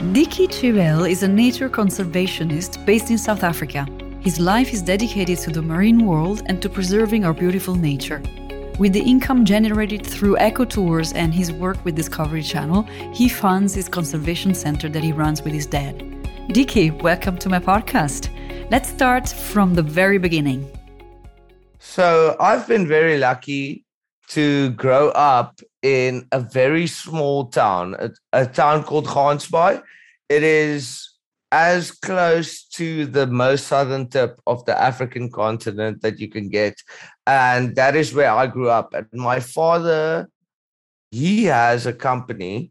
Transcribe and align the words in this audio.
Dickie 0.00 0.48
Chivell 0.48 1.08
is 1.08 1.22
a 1.22 1.28
nature 1.28 1.68
conservationist 1.68 2.84
based 2.86 3.10
in 3.10 3.18
South 3.18 3.44
Africa. 3.44 3.86
His 4.20 4.40
life 4.40 4.72
is 4.72 4.80
dedicated 4.80 5.38
to 5.40 5.50
the 5.50 5.60
marine 5.60 6.06
world 6.06 6.42
and 6.46 6.60
to 6.62 6.70
preserving 6.70 7.26
our 7.26 7.34
beautiful 7.34 7.74
nature. 7.74 8.22
With 8.78 8.94
the 8.94 9.02
income 9.02 9.44
generated 9.44 10.04
through 10.04 10.38
eco 10.38 10.64
tours 10.64 11.12
and 11.12 11.34
his 11.34 11.52
work 11.52 11.84
with 11.84 11.96
Discovery 11.96 12.42
Channel, 12.42 12.84
he 13.12 13.28
funds 13.28 13.74
his 13.74 13.90
conservation 13.90 14.54
center 14.54 14.88
that 14.88 15.04
he 15.04 15.12
runs 15.12 15.42
with 15.42 15.52
his 15.52 15.66
dad. 15.66 16.02
Dicky, 16.48 16.90
welcome 16.90 17.36
to 17.36 17.50
my 17.50 17.58
podcast. 17.58 18.30
Let's 18.70 18.88
start 18.88 19.28
from 19.28 19.74
the 19.74 19.82
very 19.82 20.16
beginning. 20.16 20.66
So, 21.78 22.36
I've 22.40 22.66
been 22.66 22.88
very 22.88 23.18
lucky 23.18 23.84
to 24.28 24.70
grow 24.70 25.08
up 25.10 25.60
in 25.82 26.26
a 26.32 26.40
very 26.40 26.86
small 26.86 27.46
town, 27.46 27.96
a, 27.98 28.10
a 28.32 28.46
town 28.46 28.84
called 28.84 29.06
Gansbaai. 29.06 29.82
It 30.30 30.44
is 30.44 31.10
as 31.52 31.90
close 31.90 32.62
to 32.62 33.06
the 33.06 33.26
most 33.26 33.66
southern 33.66 34.08
tip 34.08 34.40
of 34.46 34.64
the 34.64 34.80
African 34.80 35.30
continent 35.30 36.02
that 36.02 36.20
you 36.20 36.30
can 36.30 36.48
get. 36.48 36.76
And 37.26 37.74
that 37.74 37.96
is 37.96 38.14
where 38.14 38.30
I 38.30 38.46
grew 38.46 38.70
up. 38.70 38.94
And 38.94 39.06
my 39.12 39.40
father, 39.40 40.30
he 41.10 41.44
has 41.44 41.86
a 41.86 41.92
company 41.92 42.70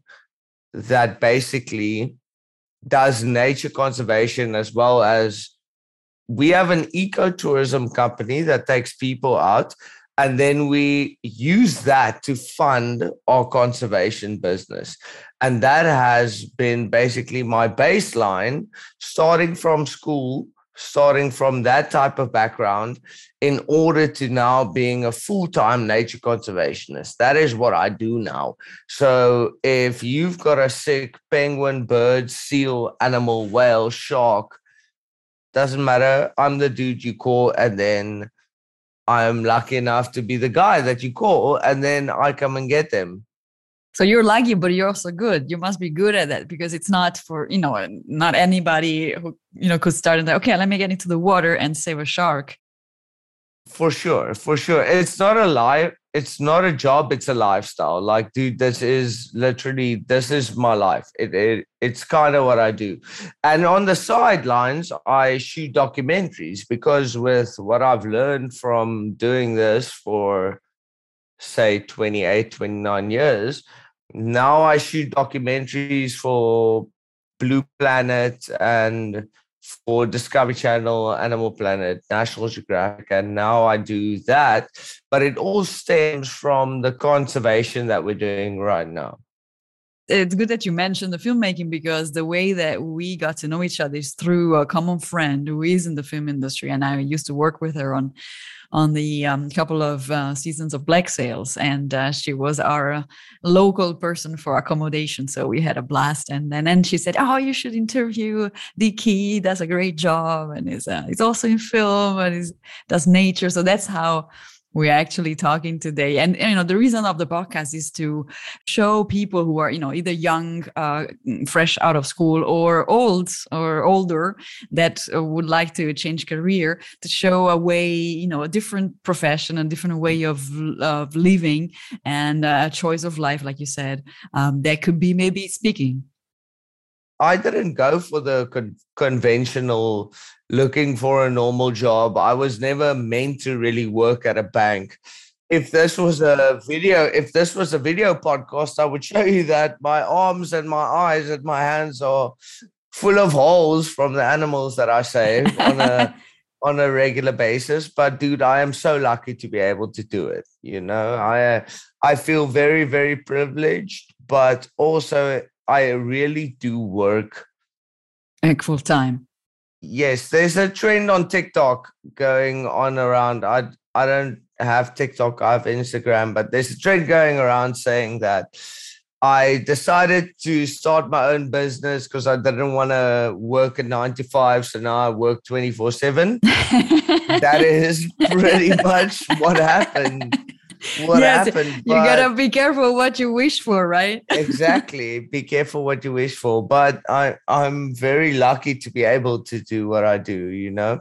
that 0.72 1.20
basically 1.20 2.16
does 2.88 3.22
nature 3.22 3.68
conservation 3.68 4.54
as 4.54 4.72
well 4.72 5.02
as 5.02 5.50
we 6.28 6.48
have 6.50 6.70
an 6.70 6.84
ecotourism 6.94 7.92
company 7.92 8.40
that 8.42 8.66
takes 8.66 8.94
people 8.94 9.36
out 9.36 9.74
and 10.20 10.38
then 10.38 10.68
we 10.68 11.18
use 11.22 11.80
that 11.84 12.22
to 12.24 12.34
fund 12.34 13.10
our 13.26 13.46
conservation 13.46 14.36
business. 14.36 14.98
And 15.40 15.62
that 15.62 15.86
has 15.86 16.44
been 16.44 16.90
basically 16.90 17.42
my 17.42 17.68
baseline 17.68 18.66
starting 18.98 19.54
from 19.54 19.86
school 19.86 20.46
starting 20.76 21.30
from 21.30 21.62
that 21.62 21.90
type 21.90 22.18
of 22.18 22.32
background 22.32 22.98
in 23.42 23.60
order 23.66 24.06
to 24.06 24.28
now 24.28 24.64
being 24.64 25.04
a 25.04 25.12
full-time 25.12 25.86
nature 25.86 26.16
conservationist. 26.18 27.16
That 27.18 27.36
is 27.36 27.54
what 27.54 27.74
i 27.74 27.90
do 27.90 28.18
now. 28.18 28.56
So 28.88 29.52
if 29.62 30.02
you've 30.02 30.38
got 30.38 30.58
a 30.58 30.70
sick 30.70 31.18
penguin 31.30 31.84
bird 31.84 32.30
seal 32.30 32.96
animal 33.00 33.46
whale 33.46 33.90
shark 33.90 34.58
doesn't 35.52 35.84
matter. 35.84 36.32
I'm 36.38 36.58
the 36.58 36.70
dude 36.70 37.04
you 37.04 37.14
call 37.14 37.50
and 37.50 37.78
then 37.78 38.30
I'm 39.10 39.42
lucky 39.44 39.76
enough 39.76 40.12
to 40.12 40.22
be 40.22 40.36
the 40.36 40.48
guy 40.48 40.80
that 40.82 41.02
you 41.02 41.12
call, 41.12 41.56
and 41.56 41.82
then 41.82 42.10
I 42.10 42.32
come 42.32 42.56
and 42.56 42.68
get 42.68 42.90
them. 42.90 43.24
So 43.92 44.04
you're 44.04 44.22
lucky, 44.22 44.54
but 44.54 44.72
you're 44.72 44.86
also 44.86 45.10
good. 45.10 45.50
You 45.50 45.58
must 45.58 45.80
be 45.80 45.90
good 45.90 46.14
at 46.14 46.28
that 46.28 46.46
because 46.46 46.72
it's 46.74 46.88
not 46.88 47.18
for 47.18 47.48
you 47.50 47.58
know 47.58 47.72
not 48.06 48.34
anybody 48.34 49.14
who 49.20 49.36
you 49.52 49.68
know 49.68 49.78
could 49.78 49.94
start 49.94 50.20
and 50.20 50.28
say, 50.28 50.34
okay, 50.34 50.56
let 50.56 50.68
me 50.68 50.78
get 50.78 50.92
into 50.92 51.08
the 51.08 51.18
water 51.18 51.54
and 51.56 51.76
save 51.76 51.98
a 51.98 52.04
shark. 52.04 52.56
For 53.66 53.90
sure, 53.90 54.34
for 54.34 54.56
sure. 54.56 54.82
It's 54.82 55.18
not 55.18 55.36
a 55.36 55.46
lie 55.46 55.92
it's 56.12 56.40
not 56.40 56.64
a 56.64 56.72
job 56.72 57.12
it's 57.12 57.28
a 57.28 57.34
lifestyle. 57.34 58.00
Like 58.00 58.32
dude 58.32 58.58
this 58.58 58.82
is 58.82 59.30
literally 59.34 59.96
this 60.06 60.30
is 60.30 60.56
my 60.56 60.74
life. 60.74 61.08
It, 61.18 61.34
it 61.34 61.66
it's 61.80 62.04
kind 62.04 62.34
of 62.34 62.44
what 62.44 62.58
i 62.58 62.70
do. 62.70 63.00
And 63.42 63.64
on 63.64 63.86
the 63.86 63.96
sidelines 63.96 64.92
i 65.06 65.38
shoot 65.38 65.72
documentaries 65.72 66.60
because 66.68 67.16
with 67.16 67.54
what 67.58 67.82
i've 67.82 68.04
learned 68.04 68.54
from 68.54 69.14
doing 69.14 69.54
this 69.54 69.92
for 69.92 70.60
say 71.38 71.78
28 71.78 72.50
29 72.50 73.10
years 73.10 73.64
now 74.12 74.60
i 74.60 74.76
shoot 74.76 75.10
documentaries 75.10 76.12
for 76.12 76.86
blue 77.38 77.64
planet 77.78 78.46
and 78.60 79.26
for 79.86 80.06
Discovery 80.06 80.54
Channel, 80.54 81.14
Animal 81.14 81.50
Planet, 81.50 82.04
National 82.10 82.48
Geographic, 82.48 83.06
and 83.10 83.34
now 83.34 83.64
I 83.66 83.76
do 83.76 84.18
that. 84.20 84.68
But 85.10 85.22
it 85.22 85.36
all 85.36 85.64
stems 85.64 86.28
from 86.28 86.82
the 86.82 86.92
conservation 86.92 87.86
that 87.88 88.04
we're 88.04 88.14
doing 88.14 88.58
right 88.58 88.88
now. 88.88 89.18
It's 90.10 90.34
good 90.34 90.48
that 90.48 90.66
you 90.66 90.72
mentioned 90.72 91.12
the 91.12 91.18
filmmaking 91.18 91.70
because 91.70 92.10
the 92.10 92.24
way 92.24 92.52
that 92.52 92.82
we 92.82 93.16
got 93.16 93.36
to 93.38 93.48
know 93.48 93.62
each 93.62 93.78
other 93.78 93.96
is 93.96 94.12
through 94.14 94.56
a 94.56 94.66
common 94.66 94.98
friend 94.98 95.46
who 95.46 95.62
is 95.62 95.86
in 95.86 95.94
the 95.94 96.02
film 96.02 96.28
industry, 96.28 96.70
and 96.70 96.84
I 96.84 96.98
used 96.98 97.26
to 97.26 97.34
work 97.34 97.60
with 97.60 97.76
her 97.76 97.94
on 97.94 98.12
on 98.72 98.92
the 98.92 99.26
um, 99.26 99.50
couple 99.50 99.82
of 99.82 100.10
uh, 100.10 100.34
seasons 100.34 100.74
of 100.74 100.86
Black 100.86 101.08
Sails, 101.08 101.56
and 101.56 101.92
uh, 101.92 102.12
she 102.12 102.32
was 102.32 102.60
our 102.60 103.04
local 103.42 103.94
person 103.94 104.36
for 104.36 104.56
accommodation. 104.56 105.26
So 105.26 105.48
we 105.48 105.60
had 105.60 105.76
a 105.76 105.82
blast. 105.82 106.30
And 106.30 106.52
then 106.52 106.66
and 106.66 106.86
she 106.86 106.98
said, 106.98 107.16
"Oh, 107.18 107.36
you 107.36 107.52
should 107.52 107.74
interview 107.74 108.50
Dickie. 108.78 109.32
He 109.32 109.40
does 109.40 109.60
a 109.60 109.66
great 109.66 109.96
job, 109.96 110.50
and 110.50 110.68
he's 110.68 110.86
uh, 110.86 111.04
he's 111.08 111.20
also 111.20 111.48
in 111.48 111.58
film 111.58 112.18
and 112.18 112.44
does 112.88 113.06
nature." 113.06 113.50
So 113.50 113.62
that's 113.62 113.86
how 113.86 114.28
we're 114.72 114.92
actually 114.92 115.34
talking 115.34 115.78
today. 115.78 116.18
And, 116.18 116.36
you 116.36 116.54
know 116.54 116.62
the 116.62 116.76
reason 116.76 117.04
of 117.04 117.18
the 117.18 117.26
podcast 117.26 117.74
is 117.74 117.90
to 117.92 118.26
show 118.66 119.04
people 119.04 119.44
who 119.44 119.58
are 119.58 119.70
you 119.70 119.78
know 119.78 119.92
either 119.92 120.10
young 120.12 120.64
uh, 120.76 121.06
fresh 121.46 121.78
out 121.80 121.96
of 121.96 122.06
school 122.06 122.44
or 122.44 122.88
old 122.88 123.30
or 123.52 123.84
older 123.84 124.36
that 124.70 125.06
uh, 125.14 125.22
would 125.22 125.46
like 125.46 125.74
to 125.74 125.92
change 125.92 126.26
career 126.26 126.80
to 127.02 127.08
show 127.08 127.48
a 127.48 127.56
way 127.56 127.92
you 127.92 128.26
know 128.26 128.42
a 128.42 128.48
different 128.48 129.02
profession 129.02 129.58
a 129.58 129.64
different 129.64 129.98
way 129.98 130.22
of, 130.22 130.48
of 130.80 131.14
living 131.16 131.72
and 132.04 132.44
a 132.44 132.70
choice 132.70 133.04
of 133.04 133.18
life 133.18 133.44
like 133.44 133.60
you 133.60 133.66
said 133.66 134.02
um, 134.34 134.62
that 134.62 134.82
could 134.82 134.98
be 134.98 135.14
maybe 135.14 135.46
speaking 135.48 136.04
I 137.20 137.36
didn't 137.36 137.74
go 137.74 138.00
for 138.00 138.20
the 138.20 138.46
con- 138.46 138.76
conventional 138.96 140.14
looking 140.48 140.96
for 140.96 141.26
a 141.26 141.30
normal 141.30 141.70
job. 141.70 142.16
I 142.16 142.32
was 142.32 142.60
never 142.60 142.94
meant 142.94 143.42
to 143.42 143.58
really 143.58 143.86
work 143.86 144.24
at 144.24 144.38
a 144.38 144.42
bank. 144.42 144.96
If 145.50 145.70
this 145.70 145.98
was 145.98 146.22
a 146.22 146.60
video, 146.66 147.04
if 147.04 147.32
this 147.32 147.54
was 147.54 147.74
a 147.74 147.78
video 147.78 148.14
podcast, 148.14 148.78
I 148.78 148.86
would 148.86 149.04
show 149.10 149.22
you 149.22 149.44
that 149.44 149.76
my 149.82 150.00
arms 150.02 150.54
and 150.54 150.68
my 150.68 150.82
eyes 150.82 151.28
and 151.28 151.44
my 151.44 151.60
hands 151.60 152.00
are 152.00 152.32
full 152.90 153.18
of 153.18 153.32
holes 153.32 153.88
from 153.88 154.14
the 154.14 154.24
animals 154.24 154.76
that 154.76 154.88
I 154.88 155.02
save 155.02 155.58
on 155.68 155.80
a 155.80 156.14
on 156.62 156.80
a 156.80 156.90
regular 156.90 157.32
basis. 157.32 157.88
But 157.88 158.18
dude, 158.18 158.42
I 158.42 158.60
am 158.60 158.72
so 158.72 158.96
lucky 158.96 159.34
to 159.34 159.48
be 159.48 159.58
able 159.58 159.88
to 159.92 160.02
do 160.02 160.28
it. 160.28 160.46
You 160.62 160.80
know, 160.80 161.16
I 161.16 161.66
I 162.02 162.14
feel 162.14 162.46
very 162.46 162.84
very 162.84 163.16
privileged, 163.16 164.14
but 164.26 164.68
also 164.78 165.42
I 165.70 165.90
really 165.90 166.56
do 166.58 166.78
work 166.78 167.46
equal 168.42 168.78
time 168.78 169.26
yes, 169.80 170.28
there's 170.28 170.56
a 170.56 170.68
trend 170.68 171.10
on 171.10 171.28
TikTok 171.28 171.92
going 172.14 172.66
on 172.66 172.98
around. 172.98 173.44
I 173.44 173.68
I 173.94 174.06
don't 174.06 174.42
have 174.58 174.94
TikTok, 174.94 175.42
I 175.42 175.52
have 175.52 175.64
Instagram, 175.64 176.34
but 176.34 176.52
there's 176.52 176.70
a 176.70 176.78
trend 176.78 177.08
going 177.08 177.38
around 177.38 177.74
saying 177.74 178.20
that 178.20 178.56
I 179.22 179.62
decided 179.66 180.30
to 180.42 180.66
start 180.66 181.10
my 181.10 181.30
own 181.30 181.50
business 181.50 182.06
because 182.06 182.26
I 182.26 182.36
didn't 182.36 182.72
want 182.72 182.90
to 182.90 183.34
work 183.36 183.78
a 183.78 183.82
nine 183.82 184.14
to 184.14 184.24
five. 184.24 184.64
So 184.64 184.80
now 184.80 184.96
I 184.96 185.10
work 185.10 185.44
24 185.44 185.92
7. 185.92 186.40
That 187.40 187.62
is 187.62 188.12
pretty 188.30 188.70
much 188.82 189.24
what 189.38 189.56
happened 189.56 190.36
what 191.04 191.20
yes, 191.20 191.46
happened. 191.46 191.82
you 191.84 191.94
gotta 191.94 192.34
be 192.34 192.48
careful 192.48 192.94
what 192.94 193.18
you 193.18 193.32
wish 193.32 193.60
for, 193.60 193.86
right? 193.86 194.24
exactly. 194.30 195.20
Be 195.20 195.42
careful 195.42 195.84
what 195.84 196.04
you 196.04 196.12
wish 196.12 196.36
for. 196.36 196.66
But 196.66 197.02
I, 197.08 197.36
I'm 197.48 197.94
very 197.94 198.34
lucky 198.34 198.74
to 198.76 198.90
be 198.90 199.04
able 199.04 199.42
to 199.44 199.60
do 199.60 199.88
what 199.88 200.04
I 200.04 200.18
do, 200.18 200.48
you 200.48 200.70
know. 200.70 201.00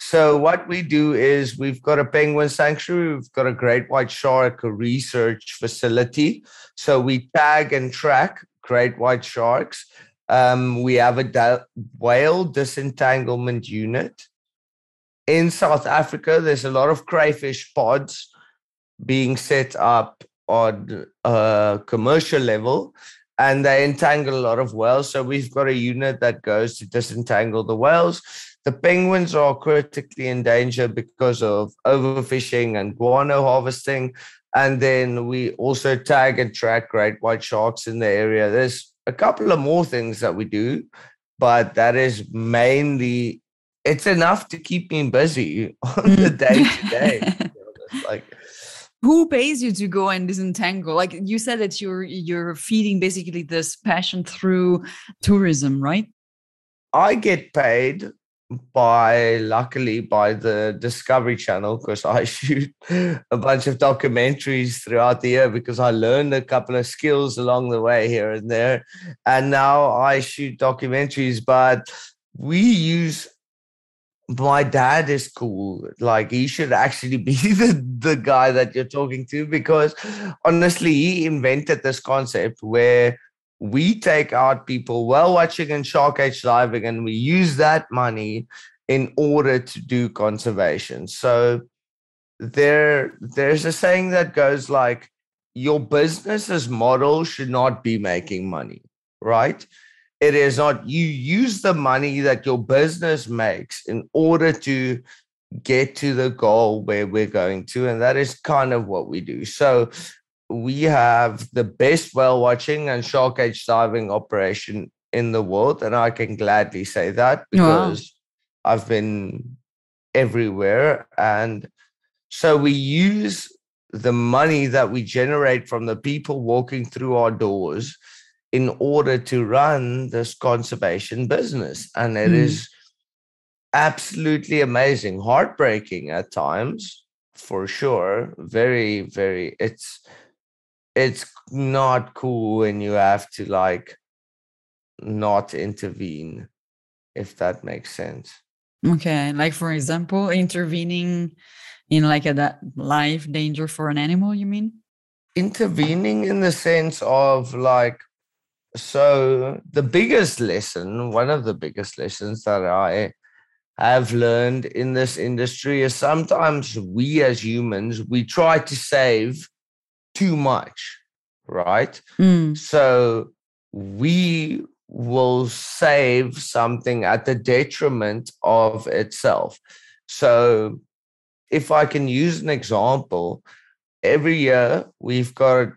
So 0.00 0.36
what 0.36 0.66
we 0.66 0.82
do 0.82 1.12
is 1.12 1.58
we've 1.58 1.82
got 1.82 1.98
a 1.98 2.04
penguin 2.04 2.48
sanctuary, 2.48 3.14
we've 3.14 3.32
got 3.32 3.46
a 3.46 3.52
great 3.52 3.88
white 3.90 4.10
shark 4.10 4.60
research 4.62 5.56
facility. 5.60 6.42
So 6.74 7.00
we 7.00 7.28
tag 7.34 7.72
and 7.72 7.92
track 7.92 8.40
great 8.62 8.98
white 8.98 9.24
sharks. 9.24 9.86
Um, 10.28 10.82
we 10.82 10.94
have 10.94 11.18
a 11.18 11.24
da- 11.24 11.64
whale 11.98 12.44
disentanglement 12.44 13.68
unit. 13.68 14.22
In 15.26 15.50
South 15.50 15.86
Africa, 15.86 16.40
there's 16.40 16.64
a 16.64 16.70
lot 16.70 16.88
of 16.88 17.06
crayfish 17.06 17.72
pods 17.74 18.30
being 19.04 19.36
set 19.36 19.76
up 19.76 20.24
on 20.48 21.06
a 21.24 21.80
commercial 21.86 22.40
level 22.40 22.94
and 23.38 23.64
they 23.64 23.84
entangle 23.84 24.38
a 24.38 24.46
lot 24.48 24.58
of 24.58 24.74
whales. 24.74 25.10
So 25.10 25.22
we've 25.22 25.50
got 25.50 25.68
a 25.68 25.72
unit 25.72 26.20
that 26.20 26.42
goes 26.42 26.76
to 26.78 26.88
disentangle 26.88 27.64
the 27.64 27.76
whales. 27.76 28.20
The 28.64 28.72
penguins 28.72 29.34
are 29.34 29.56
critically 29.56 30.28
endangered 30.28 30.94
because 30.94 31.42
of 31.42 31.72
overfishing 31.86 32.78
and 32.78 32.94
guano 32.94 33.42
harvesting. 33.42 34.14
And 34.54 34.82
then 34.82 35.26
we 35.26 35.52
also 35.52 35.96
tag 35.96 36.38
and 36.38 36.54
track 36.54 36.90
great 36.90 37.22
white 37.22 37.42
sharks 37.42 37.86
in 37.86 38.00
the 38.00 38.08
area. 38.08 38.50
There's 38.50 38.92
a 39.06 39.12
couple 39.12 39.52
of 39.52 39.58
more 39.58 39.86
things 39.86 40.20
that 40.20 40.34
we 40.34 40.44
do, 40.44 40.84
but 41.38 41.74
that 41.76 41.96
is 41.96 42.28
mainly 42.30 43.40
it's 43.84 44.06
enough 44.06 44.48
to 44.48 44.58
keep 44.58 44.92
me 44.92 45.08
busy 45.08 45.78
on 45.96 46.16
the 46.16 46.28
day 46.28 46.64
to 46.64 46.86
day. 46.90 47.32
Like 48.06 48.24
who 49.02 49.26
pays 49.26 49.62
you 49.62 49.72
to 49.72 49.88
go 49.88 50.10
and 50.10 50.28
disentangle? 50.28 50.94
Like 50.94 51.14
you 51.22 51.38
said 51.38 51.58
that 51.60 51.80
you're 51.80 52.02
you're 52.02 52.54
feeding 52.54 53.00
basically 53.00 53.42
this 53.42 53.76
passion 53.76 54.24
through 54.24 54.84
tourism 55.22 55.82
right? 55.82 56.08
I 56.92 57.14
get 57.14 57.52
paid 57.52 58.10
by 58.72 59.36
luckily 59.38 60.00
by 60.00 60.32
the 60.32 60.76
discovery 60.80 61.36
channel 61.36 61.76
because 61.76 62.04
i 62.04 62.24
shoot 62.36 62.74
a 62.90 63.36
bunch 63.36 63.68
of 63.68 63.78
documentaries 63.78 64.82
throughout 64.82 65.20
the 65.20 65.28
year 65.28 65.48
because 65.48 65.78
i 65.78 65.90
learned 65.90 66.34
a 66.34 66.42
couple 66.42 66.74
of 66.74 66.86
skills 66.86 67.38
along 67.38 67.68
the 67.68 67.80
way 67.80 68.08
here 68.08 68.32
and 68.32 68.50
there. 68.50 68.84
And 69.24 69.50
now 69.50 69.92
i 69.92 70.20
shoot 70.20 70.58
documentaries 70.58 71.44
but 71.44 71.88
we 72.36 72.60
use 72.60 73.28
my 74.38 74.62
dad 74.62 75.08
is 75.08 75.28
cool. 75.28 75.88
Like 75.98 76.30
he 76.30 76.46
should 76.46 76.72
actually 76.72 77.16
be 77.16 77.34
the, 77.34 77.84
the 77.98 78.16
guy 78.16 78.52
that 78.52 78.74
you're 78.74 78.84
talking 78.84 79.26
to 79.26 79.46
because 79.46 79.94
honestly, 80.44 80.92
he 80.92 81.26
invented 81.26 81.82
this 81.82 82.00
concept 82.00 82.62
where 82.62 83.18
we 83.58 83.98
take 83.98 84.32
out 84.32 84.66
people 84.66 85.06
whale 85.06 85.34
watching 85.34 85.70
and 85.70 85.86
shark 85.86 86.16
cage 86.16 86.42
diving 86.42 86.86
and 86.86 87.04
we 87.04 87.12
use 87.12 87.56
that 87.56 87.86
money 87.90 88.46
in 88.88 89.12
order 89.16 89.58
to 89.58 89.80
do 89.80 90.08
conservation. 90.08 91.06
So 91.06 91.62
there 92.38 93.18
there's 93.20 93.64
a 93.64 93.72
saying 93.72 94.10
that 94.10 94.34
goes 94.34 94.70
like 94.70 95.10
your 95.54 95.80
business's 95.80 96.68
model 96.68 97.24
should 97.24 97.50
not 97.50 97.82
be 97.84 97.98
making 97.98 98.48
money, 98.48 98.82
right? 99.20 99.66
It 100.20 100.34
is 100.34 100.58
not 100.58 100.86
you 100.88 101.06
use 101.06 101.62
the 101.62 101.74
money 101.74 102.20
that 102.20 102.44
your 102.44 102.58
business 102.58 103.26
makes 103.26 103.86
in 103.86 104.08
order 104.12 104.52
to 104.52 105.02
get 105.62 105.96
to 105.96 106.14
the 106.14 106.30
goal 106.30 106.84
where 106.84 107.06
we're 107.06 107.26
going 107.26 107.64
to 107.64 107.88
and 107.88 108.00
that 108.00 108.16
is 108.16 108.38
kind 108.38 108.72
of 108.72 108.86
what 108.86 109.08
we 109.08 109.20
do 109.20 109.44
so 109.44 109.90
we 110.48 110.82
have 110.82 111.48
the 111.52 111.64
best 111.64 112.14
whale 112.14 112.40
watching 112.40 112.88
and 112.88 113.04
shark 113.04 113.36
cage 113.36 113.66
diving 113.66 114.10
operation 114.10 114.90
in 115.12 115.32
the 115.32 115.42
world 115.42 115.82
and 115.82 115.96
i 115.96 116.10
can 116.10 116.36
gladly 116.36 116.84
say 116.84 117.10
that 117.10 117.40
oh, 117.40 117.44
because 117.50 118.14
wow. 118.64 118.72
i've 118.72 118.88
been 118.88 119.56
everywhere 120.14 121.08
and 121.18 121.68
so 122.28 122.56
we 122.56 122.70
use 122.70 123.52
the 123.92 124.12
money 124.12 124.66
that 124.66 124.92
we 124.92 125.02
generate 125.02 125.68
from 125.68 125.86
the 125.86 125.96
people 125.96 126.42
walking 126.42 126.84
through 126.84 127.16
our 127.16 127.30
doors 127.32 127.96
in 128.52 128.74
order 128.78 129.16
to 129.16 129.44
run 129.44 130.10
this 130.10 130.34
conservation 130.34 131.26
business. 131.26 131.88
And 131.94 132.16
it 132.16 132.30
mm. 132.30 132.34
is 132.34 132.68
absolutely 133.72 134.60
amazing, 134.60 135.20
heartbreaking 135.20 136.10
at 136.10 136.32
times, 136.32 137.04
for 137.34 137.66
sure. 137.66 138.34
Very, 138.38 139.02
very, 139.02 139.56
it's, 139.60 140.00
it's 140.96 141.26
not 141.50 142.14
cool 142.14 142.58
when 142.58 142.80
you 142.80 142.92
have 142.92 143.30
to 143.30 143.44
like 143.44 143.96
not 145.00 145.54
intervene, 145.54 146.48
if 147.14 147.36
that 147.36 147.62
makes 147.62 147.94
sense. 147.94 148.32
Okay. 148.86 149.32
Like, 149.32 149.52
for 149.52 149.72
example, 149.72 150.30
intervening 150.30 151.36
in 151.88 152.04
like 152.04 152.26
a 152.26 152.58
life 152.76 153.30
danger 153.30 153.68
for 153.68 153.90
an 153.90 153.98
animal, 153.98 154.34
you 154.34 154.46
mean? 154.46 154.72
Intervening 155.36 156.24
in 156.24 156.40
the 156.40 156.52
sense 156.52 157.02
of 157.02 157.54
like 157.54 158.00
so 158.76 159.60
the 159.70 159.82
biggest 159.82 160.40
lesson, 160.40 161.10
one 161.10 161.30
of 161.30 161.44
the 161.44 161.54
biggest 161.54 161.98
lessons 161.98 162.44
that 162.44 162.64
I 162.64 163.12
have 163.78 164.12
learned 164.12 164.66
in 164.66 164.92
this 164.92 165.16
industry 165.16 165.82
is 165.82 165.94
sometimes 165.94 166.78
we 166.78 167.22
as 167.22 167.42
humans 167.42 168.02
we 168.02 168.24
try 168.24 168.58
to 168.58 168.76
save 168.76 169.48
too 170.14 170.36
much, 170.36 170.98
right? 171.46 172.00
Mm. 172.18 172.56
So 172.56 173.30
we 173.72 174.62
will 174.88 175.48
save 175.48 176.36
something 176.36 177.04
at 177.04 177.24
the 177.24 177.34
detriment 177.34 178.30
of 178.42 178.86
itself. 178.88 179.58
So 180.06 180.80
if 181.50 181.70
I 181.70 181.86
can 181.86 182.08
use 182.08 182.40
an 182.40 182.50
example, 182.50 183.42
every 184.02 184.38
year 184.38 184.86
we've 184.98 185.34
got 185.34 185.68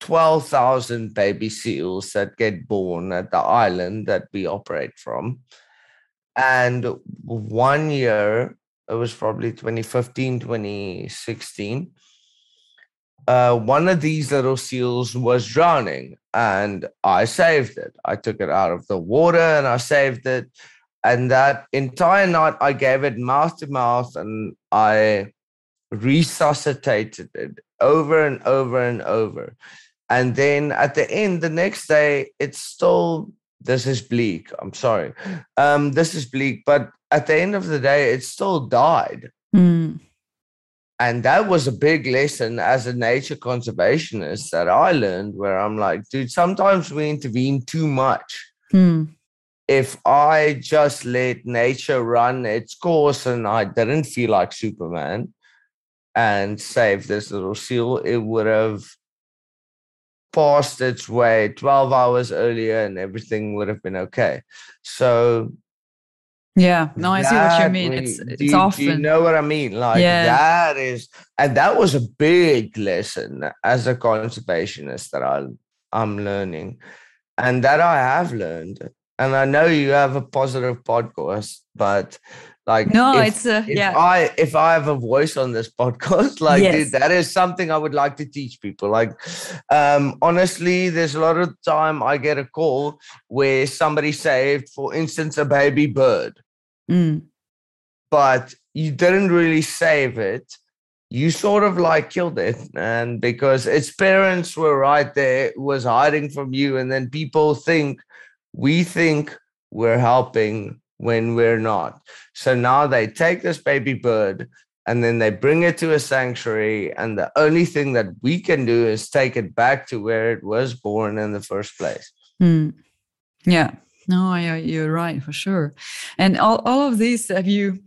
12,000 0.00 1.14
baby 1.14 1.48
seals 1.48 2.12
that 2.12 2.36
get 2.36 2.68
born 2.68 3.12
at 3.12 3.30
the 3.30 3.38
island 3.38 4.06
that 4.06 4.28
we 4.32 4.46
operate 4.46 4.98
from. 4.98 5.40
And 6.36 6.86
one 7.24 7.90
year, 7.90 8.56
it 8.88 8.94
was 8.94 9.14
probably 9.14 9.52
2015, 9.52 10.40
2016, 10.40 11.90
uh, 13.28 13.56
one 13.56 13.88
of 13.88 14.00
these 14.00 14.30
little 14.30 14.56
seals 14.56 15.16
was 15.16 15.46
drowning 15.46 16.16
and 16.32 16.86
I 17.02 17.24
saved 17.24 17.76
it. 17.76 17.92
I 18.04 18.16
took 18.16 18.40
it 18.40 18.50
out 18.50 18.70
of 18.70 18.86
the 18.86 18.98
water 18.98 19.38
and 19.38 19.66
I 19.66 19.78
saved 19.78 20.26
it. 20.26 20.48
And 21.02 21.30
that 21.30 21.66
entire 21.72 22.26
night, 22.26 22.54
I 22.60 22.72
gave 22.72 23.04
it 23.04 23.18
mouth 23.18 23.56
to 23.58 23.66
mouth 23.66 24.14
and 24.16 24.56
I 24.70 25.32
resuscitated 25.90 27.30
it 27.34 27.58
over 27.80 28.24
and 28.24 28.42
over 28.44 28.80
and 28.80 29.02
over. 29.02 29.56
And 30.08 30.36
then 30.36 30.72
at 30.72 30.94
the 30.94 31.10
end, 31.10 31.40
the 31.40 31.50
next 31.50 31.88
day, 31.88 32.30
it's 32.38 32.60
still 32.60 33.30
this 33.60 33.86
is 33.86 34.00
bleak. 34.00 34.50
I'm 34.60 34.72
sorry. 34.72 35.12
Um, 35.56 35.92
this 35.92 36.14
is 36.14 36.26
bleak, 36.26 36.62
but 36.64 36.90
at 37.10 37.26
the 37.26 37.34
end 37.34 37.54
of 37.54 37.66
the 37.66 37.80
day, 37.80 38.12
it 38.12 38.22
still 38.22 38.60
died. 38.60 39.30
Mm. 39.54 40.00
And 40.98 41.22
that 41.24 41.46
was 41.46 41.66
a 41.66 41.72
big 41.72 42.06
lesson 42.06 42.58
as 42.58 42.86
a 42.86 42.94
nature 42.94 43.36
conservationist 43.36 44.50
that 44.50 44.68
I 44.68 44.92
learned 44.92 45.34
where 45.34 45.58
I'm 45.58 45.76
like, 45.76 46.08
dude, 46.08 46.30
sometimes 46.30 46.90
we 46.90 47.10
intervene 47.10 47.62
too 47.62 47.86
much. 47.86 48.52
Mm. 48.72 49.14
If 49.68 49.98
I 50.06 50.58
just 50.60 51.04
let 51.04 51.44
nature 51.44 52.02
run 52.02 52.46
its 52.46 52.74
course 52.74 53.26
and 53.26 53.46
I 53.46 53.64
didn't 53.64 54.04
feel 54.04 54.30
like 54.30 54.52
Superman 54.52 55.34
and 56.14 56.58
save 56.58 57.06
this 57.06 57.30
little 57.30 57.54
seal, 57.54 57.98
it 57.98 58.16
would 58.16 58.46
have 58.46 58.84
passed 60.36 60.80
its 60.82 61.08
way 61.08 61.48
12 61.48 61.92
hours 61.92 62.30
earlier 62.30 62.80
and 62.84 62.98
everything 62.98 63.54
would 63.54 63.68
have 63.68 63.82
been 63.82 63.96
okay. 63.96 64.42
So 64.82 65.52
yeah, 66.54 66.90
no, 66.96 67.12
I 67.12 67.22
see 67.22 67.34
what 67.34 67.62
you 67.62 67.68
mean. 67.70 67.92
It's 67.92 68.18
it's 68.18 68.42
you, 68.42 68.56
often 68.56 68.84
you 68.84 68.98
know 68.98 69.22
what 69.22 69.34
I 69.34 69.42
mean? 69.42 69.72
Like 69.72 70.00
yeah. 70.00 70.24
that 70.24 70.76
is 70.76 71.08
and 71.38 71.56
that 71.56 71.78
was 71.78 71.94
a 71.94 72.00
big 72.00 72.76
lesson 72.76 73.50
as 73.64 73.86
a 73.86 73.94
conservationist 73.94 75.10
that 75.10 75.22
I 75.22 75.46
I'm 75.92 76.18
learning. 76.18 76.78
And 77.38 77.64
that 77.64 77.80
I 77.80 77.96
have 77.96 78.32
learned. 78.32 78.78
And 79.18 79.34
I 79.34 79.44
know 79.44 79.66
you 79.66 79.90
have 79.90 80.16
a 80.16 80.22
positive 80.22 80.82
podcast, 80.84 81.60
but 81.74 82.18
like 82.66 82.92
no, 82.92 83.18
if, 83.18 83.28
it's 83.28 83.46
a 83.46 83.58
if 83.58 83.68
yeah. 83.76 83.96
I 83.96 84.32
if 84.36 84.56
I 84.56 84.72
have 84.72 84.88
a 84.88 84.96
voice 84.96 85.36
on 85.36 85.52
this 85.52 85.70
podcast, 85.80 86.40
like 86.40 86.62
yes. 86.62 86.74
dude, 86.74 87.00
that 87.00 87.12
is 87.12 87.30
something 87.30 87.70
I 87.70 87.78
would 87.78 87.94
like 87.94 88.16
to 88.16 88.26
teach 88.26 88.60
people. 88.60 88.90
Like, 88.90 89.12
um, 89.70 90.18
honestly, 90.20 90.88
there's 90.88 91.14
a 91.14 91.20
lot 91.20 91.38
of 91.38 91.54
time 91.62 92.02
I 92.02 92.16
get 92.16 92.38
a 92.38 92.44
call 92.44 92.98
where 93.28 93.66
somebody 93.68 94.10
saved, 94.10 94.68
for 94.70 94.92
instance, 94.94 95.38
a 95.38 95.44
baby 95.44 95.86
bird, 95.86 96.40
mm. 96.90 97.22
but 98.10 98.52
you 98.74 98.90
didn't 98.90 99.30
really 99.30 99.62
save 99.62 100.18
it. 100.18 100.52
You 101.08 101.30
sort 101.30 101.62
of 101.62 101.78
like 101.78 102.10
killed 102.10 102.36
it, 102.36 102.56
and 102.74 103.20
because 103.20 103.68
its 103.68 103.92
parents 103.92 104.56
were 104.56 104.76
right 104.76 105.14
there, 105.14 105.52
was 105.56 105.84
hiding 105.84 106.30
from 106.30 106.52
you, 106.52 106.78
and 106.78 106.90
then 106.90 107.10
people 107.10 107.54
think 107.54 108.00
we 108.52 108.82
think 108.82 109.36
we're 109.70 109.98
helping 109.98 110.80
when 110.98 111.34
we're 111.34 111.58
not. 111.58 112.00
So 112.34 112.54
now 112.54 112.86
they 112.86 113.06
take 113.06 113.42
this 113.42 113.58
baby 113.58 113.94
bird 113.94 114.48
and 114.86 115.02
then 115.02 115.18
they 115.18 115.30
bring 115.30 115.62
it 115.62 115.78
to 115.78 115.92
a 115.92 115.98
sanctuary. 115.98 116.94
And 116.96 117.18
the 117.18 117.30
only 117.36 117.64
thing 117.64 117.92
that 117.94 118.06
we 118.22 118.40
can 118.40 118.64
do 118.64 118.86
is 118.86 119.10
take 119.10 119.36
it 119.36 119.54
back 119.54 119.88
to 119.88 120.02
where 120.02 120.32
it 120.32 120.44
was 120.44 120.74
born 120.74 121.18
in 121.18 121.32
the 121.32 121.40
first 121.40 121.76
place. 121.76 122.12
Mm. 122.40 122.74
Yeah. 123.44 123.72
No, 124.08 124.36
you're 124.36 124.92
right 124.92 125.20
for 125.22 125.32
sure. 125.32 125.74
And 126.16 126.38
all, 126.38 126.62
all 126.64 126.86
of 126.86 126.98
this, 126.98 127.28
have 127.28 127.48
you, 127.48 127.80